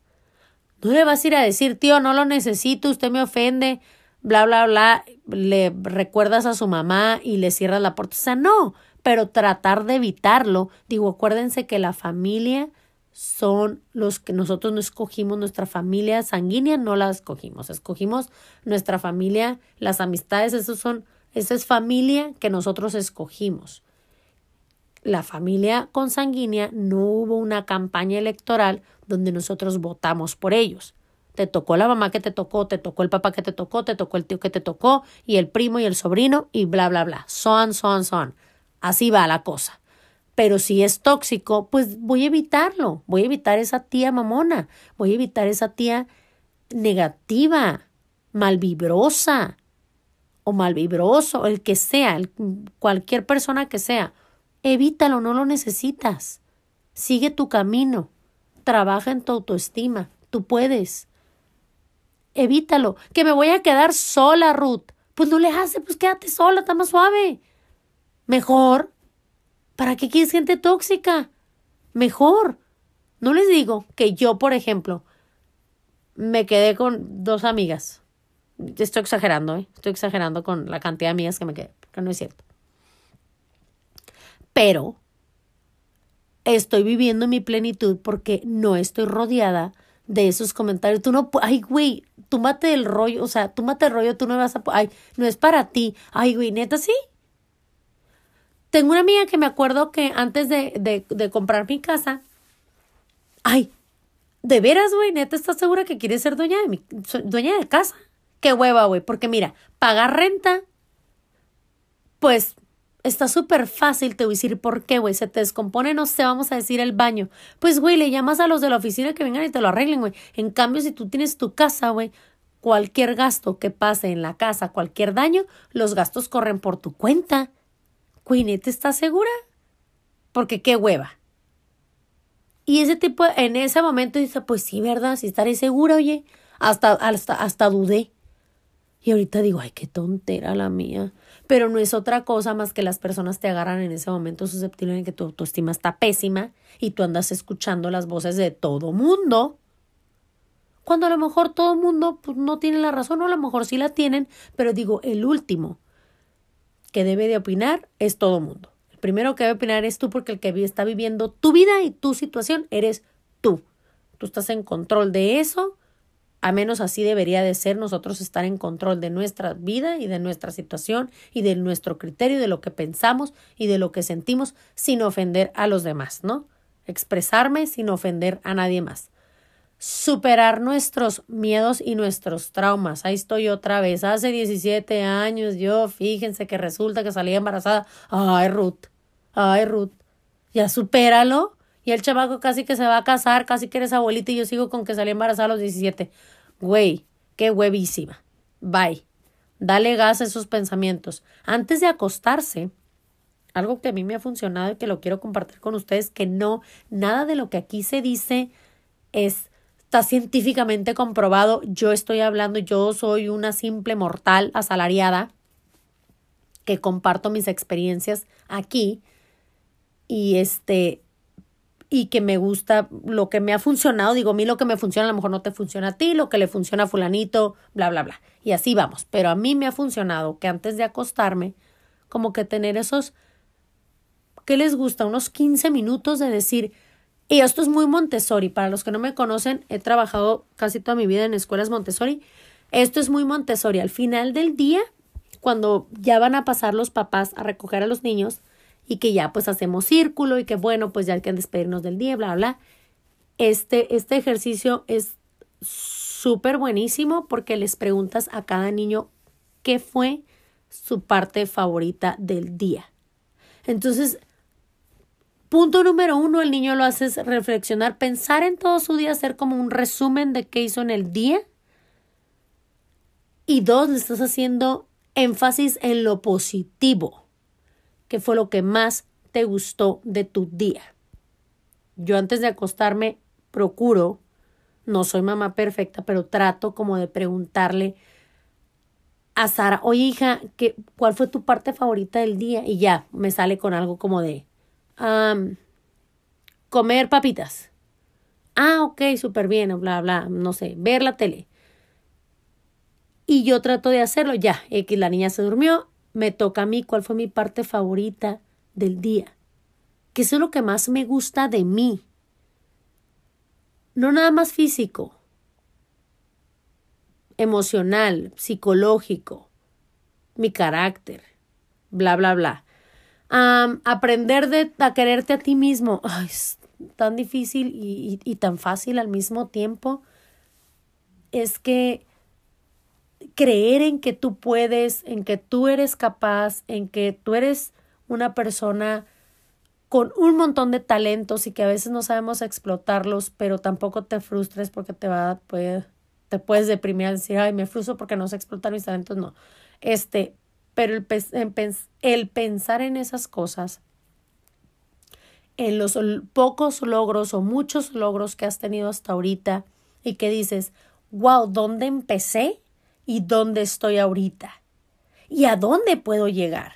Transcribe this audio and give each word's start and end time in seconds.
No 0.80 0.92
le 0.92 1.02
vas 1.02 1.24
a 1.24 1.26
ir 1.26 1.34
a 1.34 1.42
decir, 1.42 1.76
tío, 1.76 1.98
no 1.98 2.14
lo 2.14 2.24
necesito, 2.24 2.88
usted 2.88 3.10
me 3.10 3.20
ofende 3.20 3.80
bla, 4.22 4.46
bla, 4.46 4.66
bla, 4.66 5.04
le 5.26 5.72
recuerdas 5.82 6.46
a 6.46 6.54
su 6.54 6.66
mamá 6.68 7.20
y 7.22 7.36
le 7.38 7.50
cierras 7.50 7.80
la 7.80 7.94
puerta. 7.94 8.16
O 8.16 8.20
sea, 8.20 8.36
no, 8.36 8.74
pero 9.02 9.28
tratar 9.28 9.84
de 9.84 9.96
evitarlo. 9.96 10.70
Digo, 10.88 11.08
acuérdense 11.08 11.66
que 11.66 11.78
la 11.78 11.92
familia 11.92 12.68
son 13.12 13.82
los 13.92 14.20
que 14.20 14.32
nosotros 14.32 14.72
no 14.72 14.80
escogimos, 14.80 15.38
nuestra 15.38 15.66
familia 15.66 16.22
sanguínea 16.22 16.76
no 16.76 16.94
la 16.94 17.10
escogimos, 17.10 17.68
escogimos 17.68 18.28
nuestra 18.64 19.00
familia, 19.00 19.58
las 19.78 20.00
amistades, 20.00 20.52
esos 20.52 20.78
son, 20.78 21.04
esa 21.34 21.54
es 21.54 21.66
familia 21.66 22.32
que 22.38 22.48
nosotros 22.48 22.94
escogimos. 22.94 23.82
La 25.02 25.24
familia 25.24 25.88
consanguínea 25.90 26.70
no 26.72 27.04
hubo 27.06 27.38
una 27.38 27.66
campaña 27.66 28.18
electoral 28.18 28.82
donde 29.06 29.32
nosotros 29.32 29.78
votamos 29.78 30.36
por 30.36 30.54
ellos 30.54 30.94
te 31.38 31.46
tocó 31.46 31.76
la 31.76 31.86
mamá 31.86 32.10
que 32.10 32.18
te 32.18 32.32
tocó, 32.32 32.66
te 32.66 32.78
tocó 32.78 33.04
el 33.04 33.10
papá 33.10 33.30
que 33.30 33.42
te 33.42 33.52
tocó, 33.52 33.84
te 33.84 33.94
tocó 33.94 34.16
el 34.16 34.24
tío 34.24 34.40
que 34.40 34.50
te 34.50 34.60
tocó, 34.60 35.04
y 35.24 35.36
el 35.36 35.46
primo 35.46 35.78
y 35.78 35.84
el 35.84 35.94
sobrino, 35.94 36.48
y 36.50 36.64
bla, 36.64 36.88
bla, 36.88 37.04
bla. 37.04 37.24
Son, 37.28 37.74
son, 37.74 38.04
son. 38.04 38.34
Así 38.80 39.10
va 39.10 39.24
la 39.28 39.44
cosa. 39.44 39.80
Pero 40.34 40.58
si 40.58 40.82
es 40.82 41.00
tóxico, 41.00 41.68
pues 41.70 42.00
voy 42.00 42.24
a 42.24 42.26
evitarlo. 42.26 43.04
Voy 43.06 43.22
a 43.22 43.26
evitar 43.26 43.60
esa 43.60 43.84
tía 43.84 44.10
mamona. 44.10 44.66
Voy 44.96 45.12
a 45.12 45.14
evitar 45.14 45.46
esa 45.46 45.68
tía 45.68 46.08
negativa, 46.74 47.86
malvibrosa 48.32 49.58
o 50.42 50.52
malvibroso, 50.52 51.46
el 51.46 51.60
que 51.60 51.76
sea, 51.76 52.18
cualquier 52.80 53.26
persona 53.26 53.68
que 53.68 53.78
sea. 53.78 54.12
Evítalo, 54.64 55.20
no 55.20 55.34
lo 55.34 55.44
necesitas. 55.44 56.40
Sigue 56.94 57.30
tu 57.30 57.48
camino. 57.48 58.10
Trabaja 58.64 59.12
en 59.12 59.22
tu 59.22 59.30
autoestima. 59.30 60.10
Tú 60.30 60.42
puedes 60.42 61.06
evítalo. 62.38 62.96
Que 63.12 63.24
me 63.24 63.32
voy 63.32 63.48
a 63.48 63.62
quedar 63.62 63.92
sola, 63.92 64.52
Ruth. 64.52 64.92
Pues 65.14 65.28
no 65.28 65.38
le 65.38 65.48
hace, 65.48 65.80
pues 65.80 65.96
quédate 65.96 66.28
sola, 66.28 66.60
está 66.60 66.74
más 66.74 66.90
suave. 66.90 67.40
Mejor. 68.26 68.92
¿Para 69.76 69.96
qué 69.96 70.08
quieres 70.08 70.32
gente 70.32 70.56
tóxica? 70.56 71.30
Mejor. 71.92 72.58
No 73.20 73.34
les 73.34 73.48
digo 73.48 73.84
que 73.94 74.14
yo, 74.14 74.38
por 74.38 74.52
ejemplo, 74.52 75.04
me 76.14 76.46
quedé 76.46 76.74
con 76.74 77.24
dos 77.24 77.44
amigas. 77.44 78.02
Estoy 78.76 79.02
exagerando, 79.02 79.56
¿eh? 79.56 79.68
Estoy 79.74 79.92
exagerando 79.92 80.42
con 80.42 80.70
la 80.70 80.80
cantidad 80.80 81.08
de 81.08 81.12
amigas 81.12 81.38
que 81.38 81.44
me 81.44 81.54
quedé, 81.54 81.72
porque 81.80 82.00
no 82.00 82.10
es 82.10 82.18
cierto. 82.18 82.44
Pero 84.52 84.96
estoy 86.44 86.82
viviendo 86.82 87.28
mi 87.28 87.40
plenitud 87.40 87.98
porque 88.02 88.42
no 88.44 88.76
estoy 88.76 89.04
rodeada 89.04 89.72
de 90.06 90.26
esos 90.26 90.54
comentarios. 90.54 91.02
Tú 91.02 91.12
no, 91.12 91.30
ay, 91.40 91.60
güey, 91.60 92.04
tú 92.28 92.38
mate 92.38 92.74
el 92.74 92.84
rollo, 92.84 93.24
o 93.24 93.28
sea, 93.28 93.52
tú 93.54 93.62
mate 93.62 93.86
el 93.86 93.92
rollo, 93.92 94.16
tú 94.16 94.26
no 94.26 94.36
vas 94.36 94.56
a, 94.56 94.62
ay, 94.72 94.90
no 95.16 95.26
es 95.26 95.36
para 95.36 95.68
ti. 95.68 95.94
Ay, 96.12 96.34
güey, 96.34 96.52
neta, 96.52 96.78
sí. 96.78 96.92
Tengo 98.70 98.90
una 98.90 99.00
amiga 99.00 99.26
que 99.26 99.38
me 99.38 99.46
acuerdo 99.46 99.92
que 99.92 100.12
antes 100.14 100.48
de, 100.48 100.74
de, 100.78 101.04
de 101.08 101.30
comprar 101.30 101.66
mi 101.68 101.80
casa, 101.80 102.22
ay, 103.42 103.72
de 104.42 104.60
veras, 104.60 104.92
güey, 104.94 105.12
neta, 105.12 105.36
¿estás 105.36 105.58
segura 105.58 105.84
que 105.84 105.98
quieres 105.98 106.22
ser 106.22 106.36
dueña 106.36 106.58
de 106.60 106.68
mi, 106.68 106.82
dueña 107.24 107.58
de 107.58 107.68
casa? 107.68 107.94
Qué 108.40 108.52
hueva, 108.52 108.84
güey, 108.84 109.00
porque 109.00 109.28
mira, 109.28 109.54
pagar 109.78 110.16
renta, 110.16 110.60
pues 112.18 112.56
Está 113.08 113.28
súper 113.28 113.66
fácil, 113.66 114.16
te 114.16 114.24
voy 114.24 114.32
a 114.32 114.36
decir 114.36 114.60
por 114.60 114.84
qué, 114.84 114.98
güey. 114.98 115.14
Se 115.14 115.26
te 115.26 115.40
descompone, 115.40 115.94
no 115.94 116.06
sé, 116.06 116.24
vamos 116.24 116.52
a 116.52 116.56
decir 116.56 116.80
el 116.80 116.92
baño. 116.92 117.28
Pues, 117.58 117.80
güey, 117.80 117.96
le 117.96 118.10
llamas 118.10 118.40
a 118.40 118.46
los 118.46 118.60
de 118.60 118.70
la 118.70 118.76
oficina 118.76 119.14
que 119.14 119.24
vengan 119.24 119.44
y 119.44 119.50
te 119.50 119.60
lo 119.60 119.68
arreglen, 119.68 120.00
güey. 120.00 120.12
En 120.34 120.50
cambio, 120.50 120.82
si 120.82 120.92
tú 120.92 121.08
tienes 121.08 121.36
tu 121.36 121.54
casa, 121.54 121.90
güey, 121.90 122.12
cualquier 122.60 123.14
gasto 123.14 123.58
que 123.58 123.70
pase 123.70 124.08
en 124.08 124.22
la 124.22 124.36
casa, 124.36 124.68
cualquier 124.70 125.14
daño, 125.14 125.44
los 125.72 125.94
gastos 125.94 126.28
corren 126.28 126.60
por 126.60 126.76
tu 126.76 126.92
cuenta. 126.92 127.50
Güey, 128.24 128.58
¿te 128.58 128.70
estás 128.70 128.96
segura? 128.96 129.30
porque 130.38 130.62
qué 130.62 130.76
hueva. 130.76 131.18
Y 132.64 132.80
ese 132.80 132.96
tipo, 132.96 133.24
en 133.36 133.56
ese 133.56 133.82
momento 133.82 134.18
dice, 134.18 134.40
pues 134.40 134.62
sí, 134.62 134.80
¿verdad? 134.80 135.16
Si 135.16 135.26
estaré 135.26 135.54
segura, 135.54 135.96
oye, 135.96 136.24
hasta, 136.60 136.92
hasta, 136.92 137.34
hasta 137.34 137.70
dudé. 137.70 138.12
Y 139.00 139.10
ahorita 139.12 139.42
digo, 139.42 139.58
ay, 139.58 139.70
qué 139.70 139.86
tontera 139.86 140.54
la 140.54 140.68
mía. 140.68 141.12
Pero 141.48 141.68
no 141.68 141.80
es 141.80 141.92
otra 141.92 142.24
cosa 142.24 142.54
más 142.54 142.72
que 142.72 142.82
las 142.82 143.00
personas 143.00 143.40
te 143.40 143.48
agarran 143.48 143.80
en 143.80 143.90
ese 143.90 144.10
momento 144.10 144.46
susceptible 144.46 144.96
en 144.96 145.04
que 145.04 145.10
tu 145.10 145.24
autoestima 145.24 145.72
está 145.72 145.98
pésima 145.98 146.52
y 146.78 146.92
tú 146.92 147.02
andas 147.02 147.32
escuchando 147.32 147.90
las 147.90 148.06
voces 148.06 148.36
de 148.36 148.52
todo 148.52 148.92
mundo. 148.92 149.58
Cuando 150.84 151.06
a 151.06 151.10
lo 151.10 151.18
mejor 151.18 151.48
todo 151.48 151.74
mundo 151.74 152.20
pues, 152.22 152.36
no 152.36 152.60
tiene 152.60 152.78
la 152.78 152.92
razón, 152.92 153.20
o 153.20 153.26
a 153.26 153.28
lo 153.28 153.36
mejor 153.36 153.66
sí 153.66 153.76
la 153.76 153.88
tienen, 153.88 154.28
pero 154.54 154.72
digo, 154.72 155.00
el 155.02 155.24
último 155.24 155.80
que 156.92 157.02
debe 157.02 157.26
de 157.26 157.38
opinar 157.38 157.88
es 157.98 158.16
todo 158.16 158.38
mundo 158.38 158.70
primero 158.98 159.34
que 159.34 159.44
debe 159.44 159.56
opinar 159.56 159.84
es 159.84 159.98
tú 159.98 160.10
porque 160.10 160.32
el 160.32 160.40
que 160.40 160.48
está 160.64 160.84
viviendo 160.84 161.30
tu 161.30 161.52
vida 161.52 161.82
y 161.82 161.90
tu 161.90 162.14
situación 162.14 162.66
eres 162.70 163.02
tú. 163.40 163.62
Tú 164.18 164.26
estás 164.26 164.50
en 164.50 164.62
control 164.62 165.12
de 165.12 165.40
eso, 165.40 165.76
a 166.40 166.52
menos 166.52 166.80
así 166.80 167.02
debería 167.02 167.42
de 167.42 167.54
ser 167.54 167.76
nosotros 167.76 168.20
estar 168.20 168.44
en 168.44 168.58
control 168.58 169.00
de 169.00 169.10
nuestra 169.10 169.54
vida 169.54 169.98
y 169.98 170.06
de 170.06 170.18
nuestra 170.18 170.52
situación 170.52 171.10
y 171.32 171.42
de 171.42 171.56
nuestro 171.56 171.98
criterio, 171.98 172.38
de 172.38 172.48
lo 172.48 172.60
que 172.60 172.70
pensamos 172.70 173.34
y 173.56 173.66
de 173.66 173.78
lo 173.78 173.90
que 173.90 174.02
sentimos 174.02 174.54
sin 174.74 175.02
ofender 175.02 175.50
a 175.54 175.66
los 175.66 175.82
demás, 175.82 176.20
¿no? 176.22 176.46
Expresarme 176.86 177.66
sin 177.66 177.90
ofender 177.90 178.40
a 178.44 178.54
nadie 178.54 178.82
más. 178.82 179.10
Superar 179.78 180.60
nuestros 180.60 181.22
miedos 181.28 181.80
y 181.84 181.94
nuestros 181.94 182.52
traumas. 182.52 183.04
Ahí 183.04 183.14
estoy 183.14 183.48
otra 183.48 183.80
vez. 183.80 184.02
Hace 184.04 184.32
17 184.32 185.02
años 185.02 185.56
yo, 185.56 185.88
fíjense 185.88 186.46
que 186.46 186.58
resulta 186.58 187.04
que 187.04 187.12
salí 187.12 187.34
embarazada. 187.34 187.86
Ay, 188.08 188.48
Ruth. 188.48 188.86
Ay, 189.34 189.64
Ruth, 189.66 189.92
ya 190.52 190.68
supéralo. 190.68 191.57
Y 191.88 191.92
el 191.92 192.02
chavaco 192.02 192.38
casi 192.38 192.66
que 192.66 192.76
se 192.76 192.84
va 192.84 192.98
a 192.98 193.02
casar, 193.02 193.46
casi 193.46 193.68
que 193.68 193.78
eres 193.78 193.94
abuelita 193.94 194.30
y 194.30 194.36
yo 194.36 194.44
sigo 194.44 194.68
con 194.68 194.84
que 194.84 194.94
salí 194.94 195.10
embarazada 195.12 195.46
a 195.46 195.48
los 195.48 195.58
17. 195.58 196.10
Güey, 196.60 197.06
qué 197.34 197.50
huevísima. 197.50 198.22
Bye. 198.60 199.06
Dale 199.58 199.96
gas 199.96 200.20
a 200.20 200.24
esos 200.24 200.46
pensamientos. 200.46 201.22
Antes 201.46 201.80
de 201.80 201.86
acostarse, 201.86 202.68
algo 203.54 203.80
que 203.80 203.88
a 203.88 203.92
mí 203.92 204.04
me 204.04 204.14
ha 204.14 204.20
funcionado 204.20 204.72
y 204.72 204.76
que 204.76 204.86
lo 204.86 205.00
quiero 205.00 205.18
compartir 205.18 205.60
con 205.60 205.74
ustedes, 205.74 206.10
que 206.10 206.26
no, 206.26 206.60
nada 206.90 207.24
de 207.24 207.36
lo 207.36 207.48
que 207.48 207.56
aquí 207.56 207.82
se 207.82 208.02
dice 208.02 208.50
es, 209.12 209.48
está 209.78 210.02
científicamente 210.02 210.92
comprobado. 210.92 211.62
Yo 211.64 211.92
estoy 211.92 212.20
hablando, 212.20 212.58
yo 212.58 212.92
soy 212.92 213.30
una 213.30 213.52
simple 213.52 213.96
mortal 213.96 214.50
asalariada 214.52 215.30
que 216.66 216.82
comparto 216.82 217.30
mis 217.30 217.48
experiencias 217.48 218.26
aquí 218.46 219.00
y 220.06 220.36
este 220.36 221.00
y 221.90 222.06
que 222.06 222.20
me 222.20 222.36
gusta 222.36 222.88
lo 223.04 223.30
que 223.30 223.40
me 223.40 223.54
ha 223.54 223.58
funcionado, 223.58 224.14
digo, 224.14 224.30
a 224.30 224.34
mí 224.34 224.44
lo 224.44 224.56
que 224.56 224.64
me 224.64 224.76
funciona 224.76 225.08
a 225.08 225.12
lo 225.12 225.16
mejor 225.16 225.30
no 225.30 225.40
te 225.42 225.52
funciona 225.52 225.88
a 225.88 225.92
ti, 225.92 226.14
lo 226.14 226.28
que 226.28 226.38
le 226.38 226.46
funciona 226.46 226.84
a 226.84 226.86
fulanito, 226.86 227.54
bla, 227.74 227.88
bla, 227.88 228.02
bla. 228.02 228.20
Y 228.42 228.52
así 228.52 228.74
vamos. 228.74 229.06
Pero 229.10 229.30
a 229.30 229.34
mí 229.34 229.54
me 229.54 229.66
ha 229.66 229.72
funcionado 229.72 230.38
que 230.38 230.48
antes 230.48 230.76
de 230.76 230.84
acostarme, 230.84 231.54
como 232.08 232.32
que 232.32 232.44
tener 232.44 232.76
esos, 232.76 233.14
¿qué 234.44 234.56
les 234.56 234.76
gusta? 234.76 235.06
Unos 235.06 235.30
15 235.30 235.70
minutos 235.70 236.18
de 236.18 236.28
decir, 236.28 236.72
y 237.28 237.40
esto 237.40 237.62
es 237.62 237.68
muy 237.68 237.86
Montessori, 237.86 238.48
para 238.48 238.68
los 238.68 238.84
que 238.84 238.90
no 238.90 238.98
me 238.98 239.14
conocen, 239.14 239.64
he 239.68 239.78
trabajado 239.78 240.46
casi 240.56 240.80
toda 240.80 240.94
mi 240.94 241.06
vida 241.06 241.24
en 241.24 241.34
escuelas 241.34 241.70
Montessori, 241.70 242.22
esto 242.70 243.00
es 243.00 243.08
muy 243.08 243.24
Montessori. 243.24 243.80
Al 243.80 243.90
final 243.90 244.34
del 244.34 244.56
día, 244.56 244.80
cuando 245.40 245.88
ya 245.92 246.18
van 246.18 246.34
a 246.34 246.44
pasar 246.44 246.74
los 246.74 246.90
papás 246.90 247.32
a 247.36 247.42
recoger 247.42 247.82
a 247.82 247.86
los 247.86 248.02
niños, 248.02 248.40
y 248.88 248.96
que 248.96 249.12
ya 249.12 249.32
pues 249.32 249.48
hacemos 249.48 249.84
círculo 249.84 250.38
y 250.38 250.44
que 250.44 250.56
bueno, 250.56 250.92
pues 250.92 251.06
ya 251.06 251.14
hay 251.14 251.20
que 251.20 251.32
despedirnos 251.32 251.82
del 251.82 251.98
día, 251.98 252.16
bla, 252.16 252.34
bla. 252.34 252.58
Este, 253.36 253.94
este 253.94 254.16
ejercicio 254.16 254.84
es 254.88 255.16
súper 255.60 256.56
buenísimo 256.56 257.28
porque 257.28 257.56
les 257.56 257.76
preguntas 257.76 258.30
a 258.32 258.44
cada 258.46 258.70
niño 258.70 259.10
qué 259.62 259.78
fue 259.78 260.22
su 260.70 261.02
parte 261.02 261.46
favorita 261.46 262.16
del 262.18 262.56
día. 262.56 262.90
Entonces, 263.66 264.18
punto 265.50 265.84
número 265.84 266.16
uno, 266.16 266.40
el 266.40 266.50
niño 266.50 266.74
lo 266.74 266.84
hace 266.84 267.22
reflexionar, 267.22 267.98
pensar 267.98 268.42
en 268.42 268.56
todo 268.56 268.80
su 268.80 268.96
día, 268.96 269.12
hacer 269.12 269.36
como 269.36 269.56
un 269.56 269.70
resumen 269.70 270.32
de 270.32 270.48
qué 270.48 270.62
hizo 270.62 270.80
en 270.80 270.90
el 270.90 271.12
día. 271.12 271.40
Y 273.44 273.60
dos, 273.60 273.90
le 273.90 273.96
estás 273.96 274.20
haciendo 274.22 274.88
énfasis 275.14 275.78
en 275.82 276.04
lo 276.04 276.22
positivo 276.22 277.17
qué 278.08 278.20
fue 278.20 278.34
lo 278.34 278.50
que 278.50 278.62
más 278.62 279.06
te 279.30 279.44
gustó 279.44 280.00
de 280.04 280.24
tu 280.24 280.48
día. 280.50 280.82
Yo 281.96 282.16
antes 282.16 282.40
de 282.40 282.46
acostarme 282.46 283.18
procuro, 283.50 284.20
no 284.86 285.04
soy 285.04 285.22
mamá 285.22 285.54
perfecta, 285.54 286.02
pero 286.02 286.26
trato 286.26 286.74
como 286.74 286.96
de 286.96 287.08
preguntarle 287.08 287.96
a 289.34 289.46
Sara, 289.46 289.80
oye 289.82 290.02
hija, 290.02 290.40
¿qué, 290.56 290.74
¿cuál 290.96 291.14
fue 291.14 291.28
tu 291.28 291.44
parte 291.44 291.72
favorita 291.72 292.18
del 292.20 292.38
día? 292.38 292.66
Y 292.66 292.78
ya 292.78 293.06
me 293.12 293.30
sale 293.30 293.58
con 293.58 293.74
algo 293.74 293.96
como 293.96 294.20
de 294.20 294.46
comer 296.68 297.08
papitas. 297.08 297.70
Ah, 298.56 298.82
ok, 298.82 299.02
súper 299.16 299.46
bien, 299.46 299.78
bla, 299.80 300.00
bla, 300.00 300.26
no 300.28 300.52
sé, 300.52 300.74
ver 300.76 301.02
la 301.02 301.16
tele. 301.16 301.46
Y 303.26 303.44
yo 303.44 303.60
trato 303.62 303.90
de 303.90 304.00
hacerlo, 304.00 304.34
ya, 304.34 304.62
X, 304.70 304.98
la 304.98 305.10
niña 305.10 305.30
se 305.30 305.42
durmió, 305.42 305.88
me 306.12 306.30
toca 306.30 306.62
a 306.62 306.66
mí 306.66 306.82
cuál 306.82 307.02
fue 307.02 307.16
mi 307.16 307.26
parte 307.26 307.64
favorita 307.64 308.40
del 308.74 309.00
día, 309.00 309.34
qué 310.12 310.22
es 310.22 310.32
lo 310.32 310.50
que 310.50 310.62
más 310.62 310.88
me 310.88 311.04
gusta 311.04 311.48
de 311.48 311.64
mí. 311.64 312.02
No 313.94 314.12
nada 314.12 314.30
más 314.30 314.52
físico, 314.52 315.14
emocional, 317.36 318.32
psicológico, 318.36 319.48
mi 320.36 320.52
carácter, 320.52 321.22
bla, 321.90 322.16
bla, 322.16 322.34
bla. 322.34 322.64
aprender 323.84 324.48
de, 324.48 324.72
a 324.78 324.94
quererte 324.94 325.32
a 325.32 325.38
ti 325.38 325.54
mismo. 325.54 326.00
es 326.24 326.58
tan 326.96 327.16
difícil 327.16 327.72
y 327.74 328.36
tan 328.36 328.58
fácil 328.58 328.98
al 328.98 329.08
mismo 329.08 329.48
tiempo. 329.48 330.02
Es 331.32 331.58
que 331.58 332.07
creer 333.38 333.82
en 333.82 334.00
que 334.00 334.12
tú 334.14 334.34
puedes, 334.34 335.04
en 335.04 335.22
que 335.22 335.36
tú 335.36 335.68
eres 335.68 335.94
capaz, 335.94 336.64
en 336.66 336.88
que 336.88 337.12
tú 337.12 337.36
eres 337.36 337.72
una 338.08 338.34
persona 338.34 339.06
con 339.88 340.12
un 340.16 340.36
montón 340.36 340.72
de 340.72 340.80
talentos 340.80 341.46
y 341.46 341.52
que 341.52 341.62
a 341.62 341.68
veces 341.68 341.92
no 341.92 342.02
sabemos 342.02 342.42
explotarlos, 342.42 343.30
pero 343.30 343.60
tampoco 343.60 344.02
te 344.02 344.18
frustres 344.18 344.70
porque 344.70 344.92
te 344.92 345.06
va 345.06 345.38
puede, 345.46 345.84
te 346.28 346.40
puedes 346.40 346.66
deprimir 346.66 347.06
y 347.06 347.12
decir, 347.12 347.38
ay, 347.38 347.52
me 347.52 347.66
frustro 347.66 347.96
porque 347.96 348.16
no 348.16 348.26
sé 348.26 348.34
explotar 348.34 348.72
mis 348.72 348.86
talentos, 348.86 349.16
no. 349.16 349.34
Este, 349.80 350.34
pero 350.74 350.96
el, 350.96 351.06
el 352.02 352.28
pensar 352.28 352.82
en 352.82 352.96
esas 352.96 353.28
cosas, 353.28 353.82
en 355.56 355.78
los 355.78 355.96
pocos 356.32 356.82
logros 356.82 357.34
o 357.34 357.40
muchos 357.40 357.94
logros 357.94 358.34
que 358.34 358.46
has 358.46 358.58
tenido 358.58 358.88
hasta 358.88 359.12
ahorita 359.12 359.64
y 360.02 360.14
que 360.14 360.28
dices, 360.28 360.72
wow, 361.12 361.46
¿dónde 361.46 361.86
empecé? 361.86 362.60
Y 363.08 363.20
dónde 363.20 363.62
estoy 363.62 363.96
ahorita 363.96 364.60
y 365.30 365.46
a 365.46 365.56
dónde 365.56 365.96
puedo 365.96 366.28
llegar. 366.28 366.72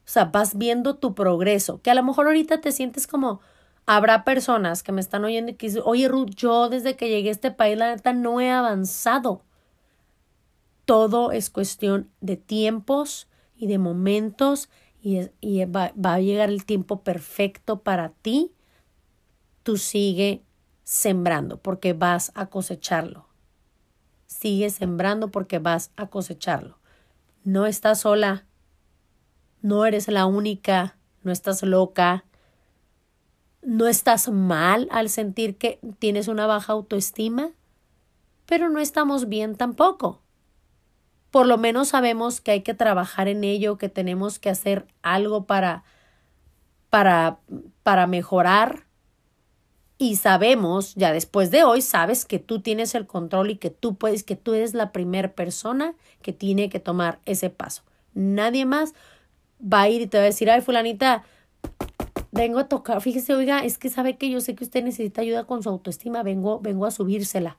O 0.00 0.10
sea, 0.10 0.24
vas 0.24 0.58
viendo 0.58 0.96
tu 0.96 1.14
progreso, 1.14 1.80
que 1.80 1.92
a 1.92 1.94
lo 1.94 2.02
mejor 2.02 2.26
ahorita 2.26 2.60
te 2.60 2.72
sientes 2.72 3.06
como, 3.06 3.40
habrá 3.86 4.24
personas 4.24 4.82
que 4.82 4.90
me 4.90 5.00
están 5.00 5.24
oyendo 5.24 5.52
y 5.52 5.54
que 5.54 5.68
dicen, 5.68 5.82
oye 5.84 6.08
Ruth, 6.08 6.30
yo 6.34 6.68
desde 6.68 6.96
que 6.96 7.08
llegué 7.08 7.28
a 7.28 7.32
este 7.32 7.52
país, 7.52 7.78
la 7.78 7.94
neta, 7.94 8.12
no 8.12 8.40
he 8.40 8.50
avanzado. 8.50 9.44
Todo 10.84 11.30
es 11.30 11.50
cuestión 11.50 12.10
de 12.20 12.36
tiempos 12.36 13.28
y 13.56 13.68
de 13.68 13.78
momentos 13.78 14.68
y, 15.00 15.20
y 15.40 15.64
va, 15.66 15.92
va 16.04 16.14
a 16.14 16.20
llegar 16.20 16.48
el 16.48 16.64
tiempo 16.64 17.04
perfecto 17.04 17.78
para 17.84 18.08
ti. 18.08 18.50
Tú 19.62 19.76
sigue 19.76 20.42
sembrando 20.82 21.58
porque 21.58 21.92
vas 21.92 22.32
a 22.34 22.46
cosecharlo 22.46 23.27
sigue 24.38 24.70
sembrando 24.70 25.32
porque 25.32 25.58
vas 25.58 25.90
a 25.96 26.06
cosecharlo. 26.06 26.78
No 27.42 27.66
estás 27.66 28.00
sola, 28.00 28.46
no 29.62 29.84
eres 29.84 30.06
la 30.06 30.26
única, 30.26 30.96
no 31.24 31.32
estás 31.32 31.64
loca, 31.64 32.24
no 33.62 33.88
estás 33.88 34.28
mal 34.28 34.86
al 34.92 35.08
sentir 35.08 35.58
que 35.58 35.80
tienes 35.98 36.28
una 36.28 36.46
baja 36.46 36.72
autoestima, 36.72 37.50
pero 38.46 38.68
no 38.68 38.78
estamos 38.78 39.28
bien 39.28 39.56
tampoco. 39.56 40.22
Por 41.32 41.46
lo 41.46 41.58
menos 41.58 41.88
sabemos 41.88 42.40
que 42.40 42.52
hay 42.52 42.62
que 42.62 42.74
trabajar 42.74 43.26
en 43.26 43.42
ello, 43.42 43.76
que 43.76 43.88
tenemos 43.88 44.38
que 44.38 44.50
hacer 44.50 44.86
algo 45.02 45.46
para 45.46 45.82
para 46.90 47.40
para 47.82 48.06
mejorar 48.06 48.87
y 49.98 50.14
sabemos, 50.14 50.94
ya 50.94 51.12
después 51.12 51.50
de 51.50 51.64
hoy, 51.64 51.82
sabes 51.82 52.24
que 52.24 52.38
tú 52.38 52.60
tienes 52.60 52.94
el 52.94 53.06
control 53.06 53.50
y 53.50 53.56
que 53.56 53.70
tú 53.70 53.96
puedes, 53.96 54.22
que 54.22 54.36
tú 54.36 54.54
eres 54.54 54.72
la 54.72 54.92
primera 54.92 55.32
persona 55.32 55.94
que 56.22 56.32
tiene 56.32 56.68
que 56.68 56.78
tomar 56.78 57.18
ese 57.26 57.50
paso. 57.50 57.82
Nadie 58.14 58.64
más 58.64 58.94
va 59.60 59.82
a 59.82 59.88
ir 59.88 60.00
y 60.00 60.06
te 60.06 60.18
va 60.18 60.22
a 60.22 60.26
decir, 60.26 60.50
ay, 60.50 60.60
fulanita, 60.60 61.24
vengo 62.30 62.60
a 62.60 62.68
tocar, 62.68 63.00
fíjese, 63.00 63.34
oiga, 63.34 63.64
es 63.64 63.76
que 63.76 63.90
sabe 63.90 64.16
que 64.16 64.30
yo 64.30 64.40
sé 64.40 64.54
que 64.54 64.62
usted 64.62 64.84
necesita 64.84 65.22
ayuda 65.22 65.44
con 65.44 65.64
su 65.64 65.68
autoestima, 65.68 66.22
vengo, 66.22 66.60
vengo 66.60 66.86
a 66.86 66.92
subírsela. 66.92 67.58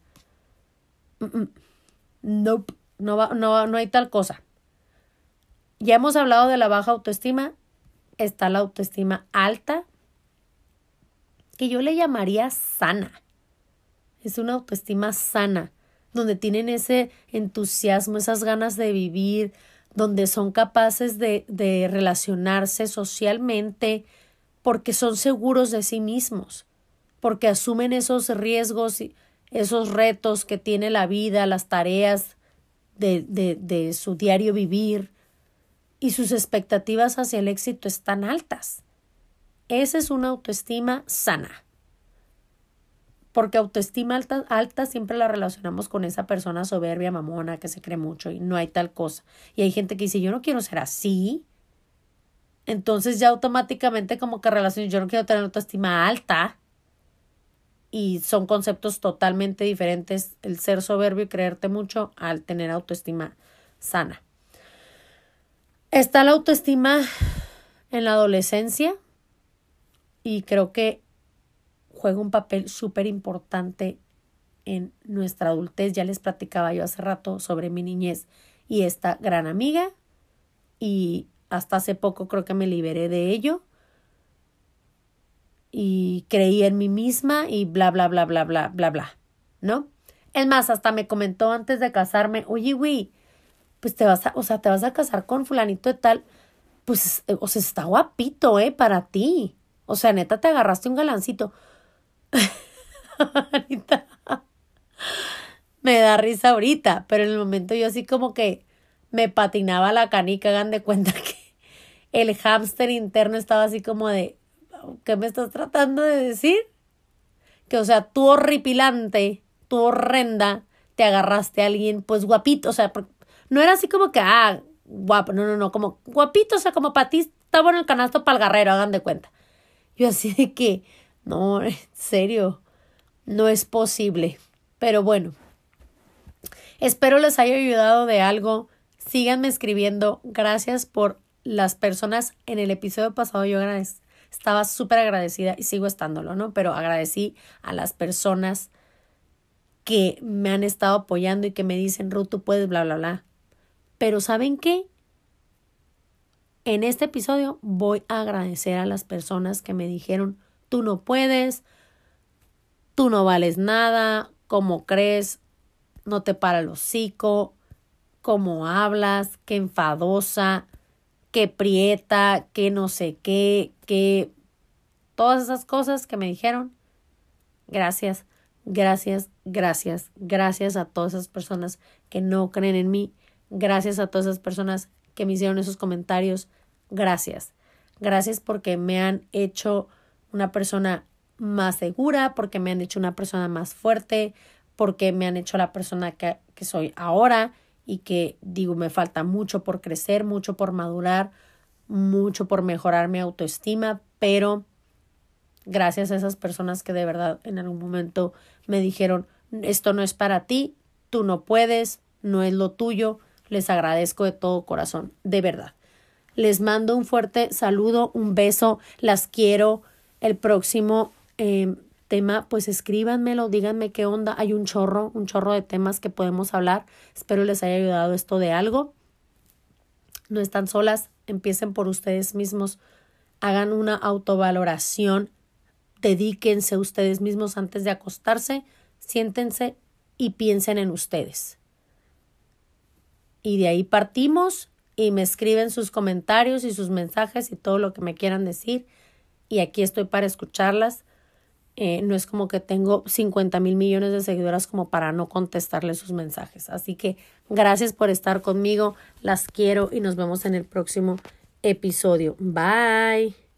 Nope, 2.22 2.74
no, 3.00 3.18
va, 3.18 3.34
no, 3.34 3.68
no 3.68 3.78
hay 3.78 3.88
tal 3.88 4.10
cosa. 4.10 4.42
Ya 5.80 5.96
hemos 5.96 6.16
hablado 6.16 6.48
de 6.48 6.56
la 6.56 6.70
baja 6.70 6.92
autoestima, 6.92 7.52
está 8.18 8.50
la 8.50 8.60
autoestima 8.60 9.26
alta, 9.34 9.84
que 11.60 11.68
yo 11.68 11.82
le 11.82 11.94
llamaría 11.94 12.50
sana. 12.52 13.22
Es 14.24 14.38
una 14.38 14.54
autoestima 14.54 15.12
sana, 15.12 15.74
donde 16.14 16.38
tienen 16.38 16.70
ese 16.70 17.12
entusiasmo, 17.34 18.18
esas 18.18 18.46
ganas 18.46 18.78
de 18.78 18.94
vivir, 18.94 19.52
donde 19.94 20.26
son 20.28 20.54
capaces 20.54 21.18
de, 21.18 21.44
relacionarse 21.92 22.88
socialmente, 22.88 24.06
porque 24.62 24.94
son 24.94 25.18
seguros 25.18 25.70
de 25.70 25.84
sí 25.84 26.00
mismos, 26.00 26.66
porque 27.20 27.50
asumen 27.50 27.92
esos 27.92 28.30
riesgos 28.30 29.04
esos 29.52 29.90
retos 29.90 30.46
que 30.46 30.58
tiene 30.58 30.90
la 30.90 31.08
vida, 31.08 31.46
las 31.46 31.68
tareas 31.68 32.38
de, 32.98 33.26
de, 33.28 33.58
de 33.60 33.92
su 33.92 34.16
diario 34.16 34.54
vivir, 34.54 35.12
y 36.00 36.12
sus 36.12 36.32
expectativas 36.32 37.20
hacia 37.20 37.40
el 37.40 37.50
éxito 37.50 37.90
están 37.90 38.24
altas. 38.24 38.82
Esa 39.70 40.00
es 40.00 40.10
una 40.10 40.30
autoestima 40.30 41.04
sana. 41.06 41.64
Porque 43.32 43.60
autoestima 43.60 44.16
alta, 44.16 44.44
alta 44.50 44.88
siempre 44.88 45.16
la 45.16 45.28
relacionamos 45.28 45.88
con 45.88 46.04
esa 46.04 46.26
persona 46.26 46.66
soberbia, 46.66 47.12
mamona, 47.12 47.60
que 47.60 47.68
se 47.68 47.80
cree 47.80 47.96
mucho 47.96 48.32
y 48.32 48.40
no 48.40 48.56
hay 48.56 48.68
tal 48.68 48.92
cosa. 48.92 49.24
Y 49.56 49.62
hay 49.62 49.72
gente 49.72 49.96
que 49.96 50.06
dice, 50.06 50.22
yo 50.22 50.32
no 50.32 50.42
quiero 50.42 50.60
ser 50.62 50.80
así. 50.80 51.46
Entonces 52.66 53.20
ya 53.20 53.30
automáticamente 53.30 54.18
como 54.18 54.42
que 54.42 54.50
relaciones, 54.50 54.92
yo 54.92 55.00
no 55.00 55.08
quiero 55.08 55.28
tener 55.28 55.44
autoestima 55.44 56.08
alta. 56.08 56.58
Y 57.92 58.20
son 58.20 58.48
conceptos 58.48 59.00
totalmente 59.00 59.64
diferentes 59.64 60.36
el 60.42 60.60
ser 60.60 60.82
soberbio 60.82 61.26
y 61.26 61.28
creerte 61.28 61.70
mucho 61.70 62.12
al 62.16 62.42
tener 62.42 62.72
autoestima 62.72 63.38
sana. 63.78 64.24
Está 65.92 66.24
la 66.24 66.32
autoestima 66.32 67.02
en 67.92 68.04
la 68.04 68.14
adolescencia 68.14 68.96
y 70.24 70.44
creo 70.44 70.72
que 70.72 71.02
juega 71.94 72.20
un 72.20 72.32
papel 72.32 72.70
súper 72.70 73.08
importante 73.08 74.00
en 74.66 74.94
nuestra 75.04 75.50
adultez. 75.50 75.94
Ya 75.94 76.04
les 76.04 76.20
platicaba 76.20 76.74
yo 76.74 76.84
hace 76.84 77.02
rato 77.02 77.40
sobre 77.40 77.70
mi 77.70 77.84
niñez 77.84 78.28
y 78.68 78.84
esta 78.84 79.18
gran 79.22 79.48
amiga 79.48 79.92
y 80.80 81.28
hasta 81.50 81.78
hace 81.78 81.96
poco 81.96 82.28
creo 82.28 82.46
que 82.46 82.54
me 82.54 82.68
liberé 82.68 83.10
de 83.10 83.30
ello 83.30 83.64
y 85.72 86.26
creí 86.30 86.64
en 86.64 86.78
mí 86.78 86.90
misma 86.90 87.46
y 87.50 87.66
bla 87.66 87.92
bla 87.92 88.08
bla 88.08 88.26
bla 88.26 88.44
bla 88.44 88.70
bla 88.70 88.90
bla, 88.90 89.18
¿no? 89.62 89.88
Es 90.34 90.48
más, 90.48 90.70
hasta 90.70 90.92
me 90.92 91.08
comentó 91.08 91.52
antes 91.52 91.80
de 91.80 91.92
casarme, 91.92 92.46
oye, 92.48 92.74
güey, 92.74 93.12
pues 93.80 93.96
te 93.96 94.06
vas 94.06 94.26
a, 94.28 94.34
o 94.36 94.44
sea, 94.44 94.62
te 94.62 94.70
vas 94.70 94.84
a 94.84 94.94
casar 94.94 95.26
con 95.26 95.46
fulanito 95.46 95.90
de 95.90 95.96
tal, 95.96 96.24
pues, 96.86 97.24
o 97.40 97.48
sea, 97.48 97.60
está 97.62 97.84
guapito, 97.86 98.60
¿eh? 98.60 98.72
Para 98.72 99.08
ti. 99.08 99.56
O 99.90 99.96
sea, 99.96 100.14
neta, 100.14 100.40
te 100.40 100.48
agarraste 100.48 100.88
un 100.88 100.94
galancito. 100.94 101.52
me 105.82 106.00
da 106.00 106.16
risa 106.18 106.52
ahorita, 106.52 107.06
pero 107.08 107.24
en 107.24 107.32
el 107.32 107.40
momento 107.40 107.74
yo 107.74 107.88
así 107.88 108.06
como 108.06 108.36
que 108.36 108.68
me 109.10 109.30
patinaba 109.30 109.92
la 109.92 110.12
canica, 110.12 110.50
hagan 110.50 110.70
de 110.70 110.84
cuenta 110.84 111.12
que 111.12 111.56
el 112.12 112.36
hámster 112.38 112.92
interno 112.92 113.36
estaba 113.36 113.64
así 113.64 113.82
como 113.82 114.10
de, 114.10 114.38
¿qué 115.04 115.16
me 115.16 115.26
estás 115.26 115.50
tratando 115.50 116.04
de 116.04 116.18
decir? 116.18 116.60
Que, 117.68 117.80
o 117.80 117.84
sea, 117.84 118.04
tú 118.12 118.28
horripilante, 118.28 119.42
tú 119.68 119.78
horrenda, 119.78 120.66
te 120.94 121.04
agarraste 121.04 121.64
a 121.64 121.66
alguien, 121.66 122.04
pues 122.04 122.26
guapito, 122.26 122.70
o 122.70 122.74
sea, 122.74 122.94
no 123.50 123.60
era 123.60 123.74
así 123.74 123.88
como 123.88 124.12
que, 124.12 124.20
ah, 124.20 124.62
guapo, 124.86 125.34
no, 125.34 125.48
no, 125.48 125.58
no, 125.58 125.72
como 125.72 126.00
guapito, 126.06 126.58
o 126.58 126.60
sea, 126.60 126.74
como 126.74 126.94
para 126.94 127.10
ti 127.10 127.22
estaba 127.22 127.72
en 127.72 127.78
el 127.78 127.88
canasto 127.88 128.24
para 128.24 128.38
el 128.38 128.44
guerrero, 128.44 128.74
hagan 128.74 128.92
de 128.92 129.00
cuenta. 129.00 129.32
Yo 130.00 130.08
así 130.08 130.34
de 130.34 130.54
que, 130.54 130.84
no, 131.26 131.62
en 131.62 131.76
serio, 131.94 132.62
no 133.26 133.50
es 133.50 133.66
posible. 133.66 134.40
Pero 134.80 135.04
bueno, 135.04 135.34
espero 136.80 137.20
les 137.20 137.38
haya 137.38 137.56
ayudado 137.56 138.06
de 138.06 138.22
algo. 138.22 138.70
Síganme 138.98 139.50
escribiendo. 139.50 140.22
Gracias 140.24 140.86
por 140.86 141.20
las 141.44 141.76
personas. 141.76 142.34
En 142.46 142.60
el 142.60 142.72
episodio 142.72 143.14
pasado 143.14 143.44
yo 143.44 143.60
estaba 144.32 144.64
súper 144.64 145.00
agradecida 145.00 145.54
y 145.58 145.64
sigo 145.64 145.86
estándolo, 145.86 146.34
¿no? 146.34 146.54
Pero 146.54 146.74
agradecí 146.74 147.36
a 147.62 147.74
las 147.74 147.92
personas 147.92 148.70
que 149.84 150.18
me 150.22 150.50
han 150.50 150.64
estado 150.64 151.00
apoyando 151.00 151.46
y 151.46 151.52
que 151.52 151.66
me 151.66 151.76
dicen, 151.76 152.10
Ruth, 152.10 152.30
tú 152.30 152.42
puedes, 152.42 152.70
bla, 152.70 152.86
bla, 152.86 152.96
bla. 152.96 153.26
Pero 153.98 154.22
¿saben 154.22 154.58
qué? 154.58 154.86
En 156.66 156.84
este 156.84 157.06
episodio 157.06 157.58
voy 157.62 158.04
a 158.08 158.22
agradecer 158.22 158.78
a 158.78 158.86
las 158.86 159.04
personas 159.04 159.62
que 159.62 159.74
me 159.74 159.88
dijeron, 159.88 160.38
tú 160.68 160.84
no 160.84 161.02
puedes, 161.02 161.64
tú 162.96 163.10
no 163.10 163.24
vales 163.26 163.58
nada, 163.58 164.32
cómo 164.48 164.86
crees, 164.86 165.40
no 166.06 166.22
te 166.22 166.34
para 166.34 166.60
el 166.60 166.70
hocico, 166.70 167.54
cómo 168.22 168.68
hablas, 168.68 169.40
qué 169.46 169.56
enfadosa, 169.56 170.68
qué 171.32 171.48
prieta, 171.48 172.48
qué 172.54 172.72
no 172.72 172.88
sé 172.88 173.18
qué, 173.22 173.74
qué... 173.86 174.32
Todas 175.16 175.44
esas 175.44 175.66
cosas 175.66 176.08
que 176.08 176.16
me 176.16 176.28
dijeron. 176.28 176.74
Gracias, 177.68 178.26
gracias, 178.64 179.30
gracias, 179.44 180.12
gracias 180.16 180.78
a 180.78 180.86
todas 180.86 181.14
esas 181.14 181.28
personas 181.28 181.80
que 182.10 182.22
no 182.22 182.52
creen 182.52 182.76
en 182.76 182.90
mí 182.90 183.14
Gracias 183.50 183.98
a 183.98 184.08
todas 184.08 184.28
esas 184.28 184.40
personas 184.40 184.90
que 185.20 185.26
me 185.26 185.34
hicieron 185.34 185.58
esos 185.58 185.76
comentarios. 185.76 186.48
Gracias. 186.90 187.52
Gracias 188.00 188.40
porque 188.40 188.78
me 188.78 189.02
han 189.02 189.28
hecho 189.34 189.90
una 190.32 190.54
persona 190.54 191.04
más 191.38 191.76
segura, 191.76 192.36
porque 192.36 192.62
me 192.62 192.72
han 192.72 192.80
hecho 192.80 193.00
una 193.00 193.18
persona 193.18 193.50
más 193.50 193.74
fuerte, 193.74 194.34
porque 194.78 195.12
me 195.12 195.28
han 195.28 195.36
hecho 195.36 195.58
la 195.58 195.74
persona 195.74 196.14
que, 196.14 196.38
que 196.56 196.64
soy 196.64 196.94
ahora 196.96 197.52
y 197.86 197.98
que 197.98 198.38
digo, 198.40 198.76
me 198.76 198.90
falta 198.90 199.26
mucho 199.26 199.66
por 199.66 199.82
crecer, 199.82 200.24
mucho 200.24 200.56
por 200.56 200.72
madurar, 200.72 201.32
mucho 201.90 202.48
por 202.48 202.62
mejorar 202.62 203.10
mi 203.10 203.20
autoestima, 203.20 204.00
pero 204.20 204.64
gracias 205.66 206.12
a 206.12 206.16
esas 206.16 206.38
personas 206.38 206.82
que 206.82 206.94
de 206.94 207.04
verdad 207.04 207.42
en 207.44 207.60
algún 207.60 207.80
momento 207.80 208.32
me 208.68 208.80
dijeron, 208.80 209.28
esto 209.52 209.92
no 209.92 210.02
es 210.02 210.14
para 210.14 210.46
ti, 210.46 210.78
tú 211.10 211.26
no 211.26 211.44
puedes, 211.44 212.00
no 212.22 212.42
es 212.42 212.54
lo 212.54 212.72
tuyo, 212.72 213.20
les 213.50 213.70
agradezco 213.70 214.24
de 214.24 214.32
todo 214.32 214.66
corazón, 214.66 215.12
de 215.24 215.42
verdad. 215.42 215.74
Les 216.36 216.62
mando 216.62 216.96
un 216.96 217.06
fuerte 217.06 217.52
saludo, 217.52 218.12
un 218.14 218.36
beso, 218.36 218.80
las 219.00 219.28
quiero. 219.28 219.82
El 220.22 220.38
próximo 220.38 221.12
em, 221.38 221.78
tema, 222.08 222.48
pues 222.50 222.68
escríbanmelo, 222.68 223.50
díganme 223.50 223.92
qué 223.92 224.06
onda. 224.06 224.36
Hay 224.38 224.54
un 224.54 224.66
chorro, 224.66 225.12
un 225.14 225.26
chorro 225.26 225.54
de 225.54 225.62
temas 225.62 226.00
que 226.00 226.10
podemos 226.10 226.54
hablar. 226.54 226.86
Espero 227.16 227.44
les 227.44 227.64
haya 227.64 227.76
ayudado 227.76 228.14
esto 228.14 228.40
de 228.40 228.52
algo. 228.52 228.94
No 230.30 230.40
están 230.40 230.68
solas, 230.68 231.10
empiecen 231.28 231.74
por 231.74 231.88
ustedes 231.88 232.36
mismos, 232.36 232.80
hagan 233.42 233.74
una 233.74 233.96
autovaloración, 233.96 235.32
dedíquense 236.02 236.78
ustedes 236.78 237.20
mismos 237.20 237.58
antes 237.58 237.84
de 237.84 237.90
acostarse, 237.90 238.64
siéntense 239.00 239.76
y 240.18 240.32
piensen 240.32 240.78
en 240.78 240.92
ustedes 240.92 241.59
y 243.44 243.58
de 243.58 243.68
ahí 243.68 243.84
partimos 243.84 244.70
y 244.96 245.12
me 245.12 245.22
escriben 245.22 245.70
sus 245.70 245.92
comentarios 245.92 246.64
y 246.64 246.74
sus 246.74 246.90
mensajes 246.90 247.52
y 247.52 247.56
todo 247.56 247.78
lo 247.78 247.94
que 247.94 248.02
me 248.02 248.16
quieran 248.16 248.46
decir 248.46 248.86
y 249.50 249.60
aquí 249.60 249.82
estoy 249.82 250.06
para 250.06 250.26
escucharlas. 250.26 251.04
Eh, 251.76 252.02
no 252.02 252.14
es 252.14 252.26
como 252.26 252.48
que 252.48 252.60
tengo 252.60 253.04
50 253.08 253.60
mil 253.60 253.76
millones 253.76 254.12
de 254.12 254.22
seguidoras 254.22 254.68
como 254.68 254.90
para 254.90 255.12
no 255.12 255.30
contestarles 255.30 255.98
sus 255.98 256.12
mensajes. 256.12 256.70
Así 256.70 256.96
que 256.96 257.18
gracias 257.50 257.94
por 257.94 258.10
estar 258.10 258.42
conmigo, 258.42 258.96
las 259.22 259.48
quiero 259.48 259.90
y 259.92 260.02
nos 260.02 260.16
vemos 260.16 260.46
en 260.46 260.56
el 260.56 260.66
próximo 260.66 261.18
episodio. 261.64 262.36
Bye. 262.40 263.49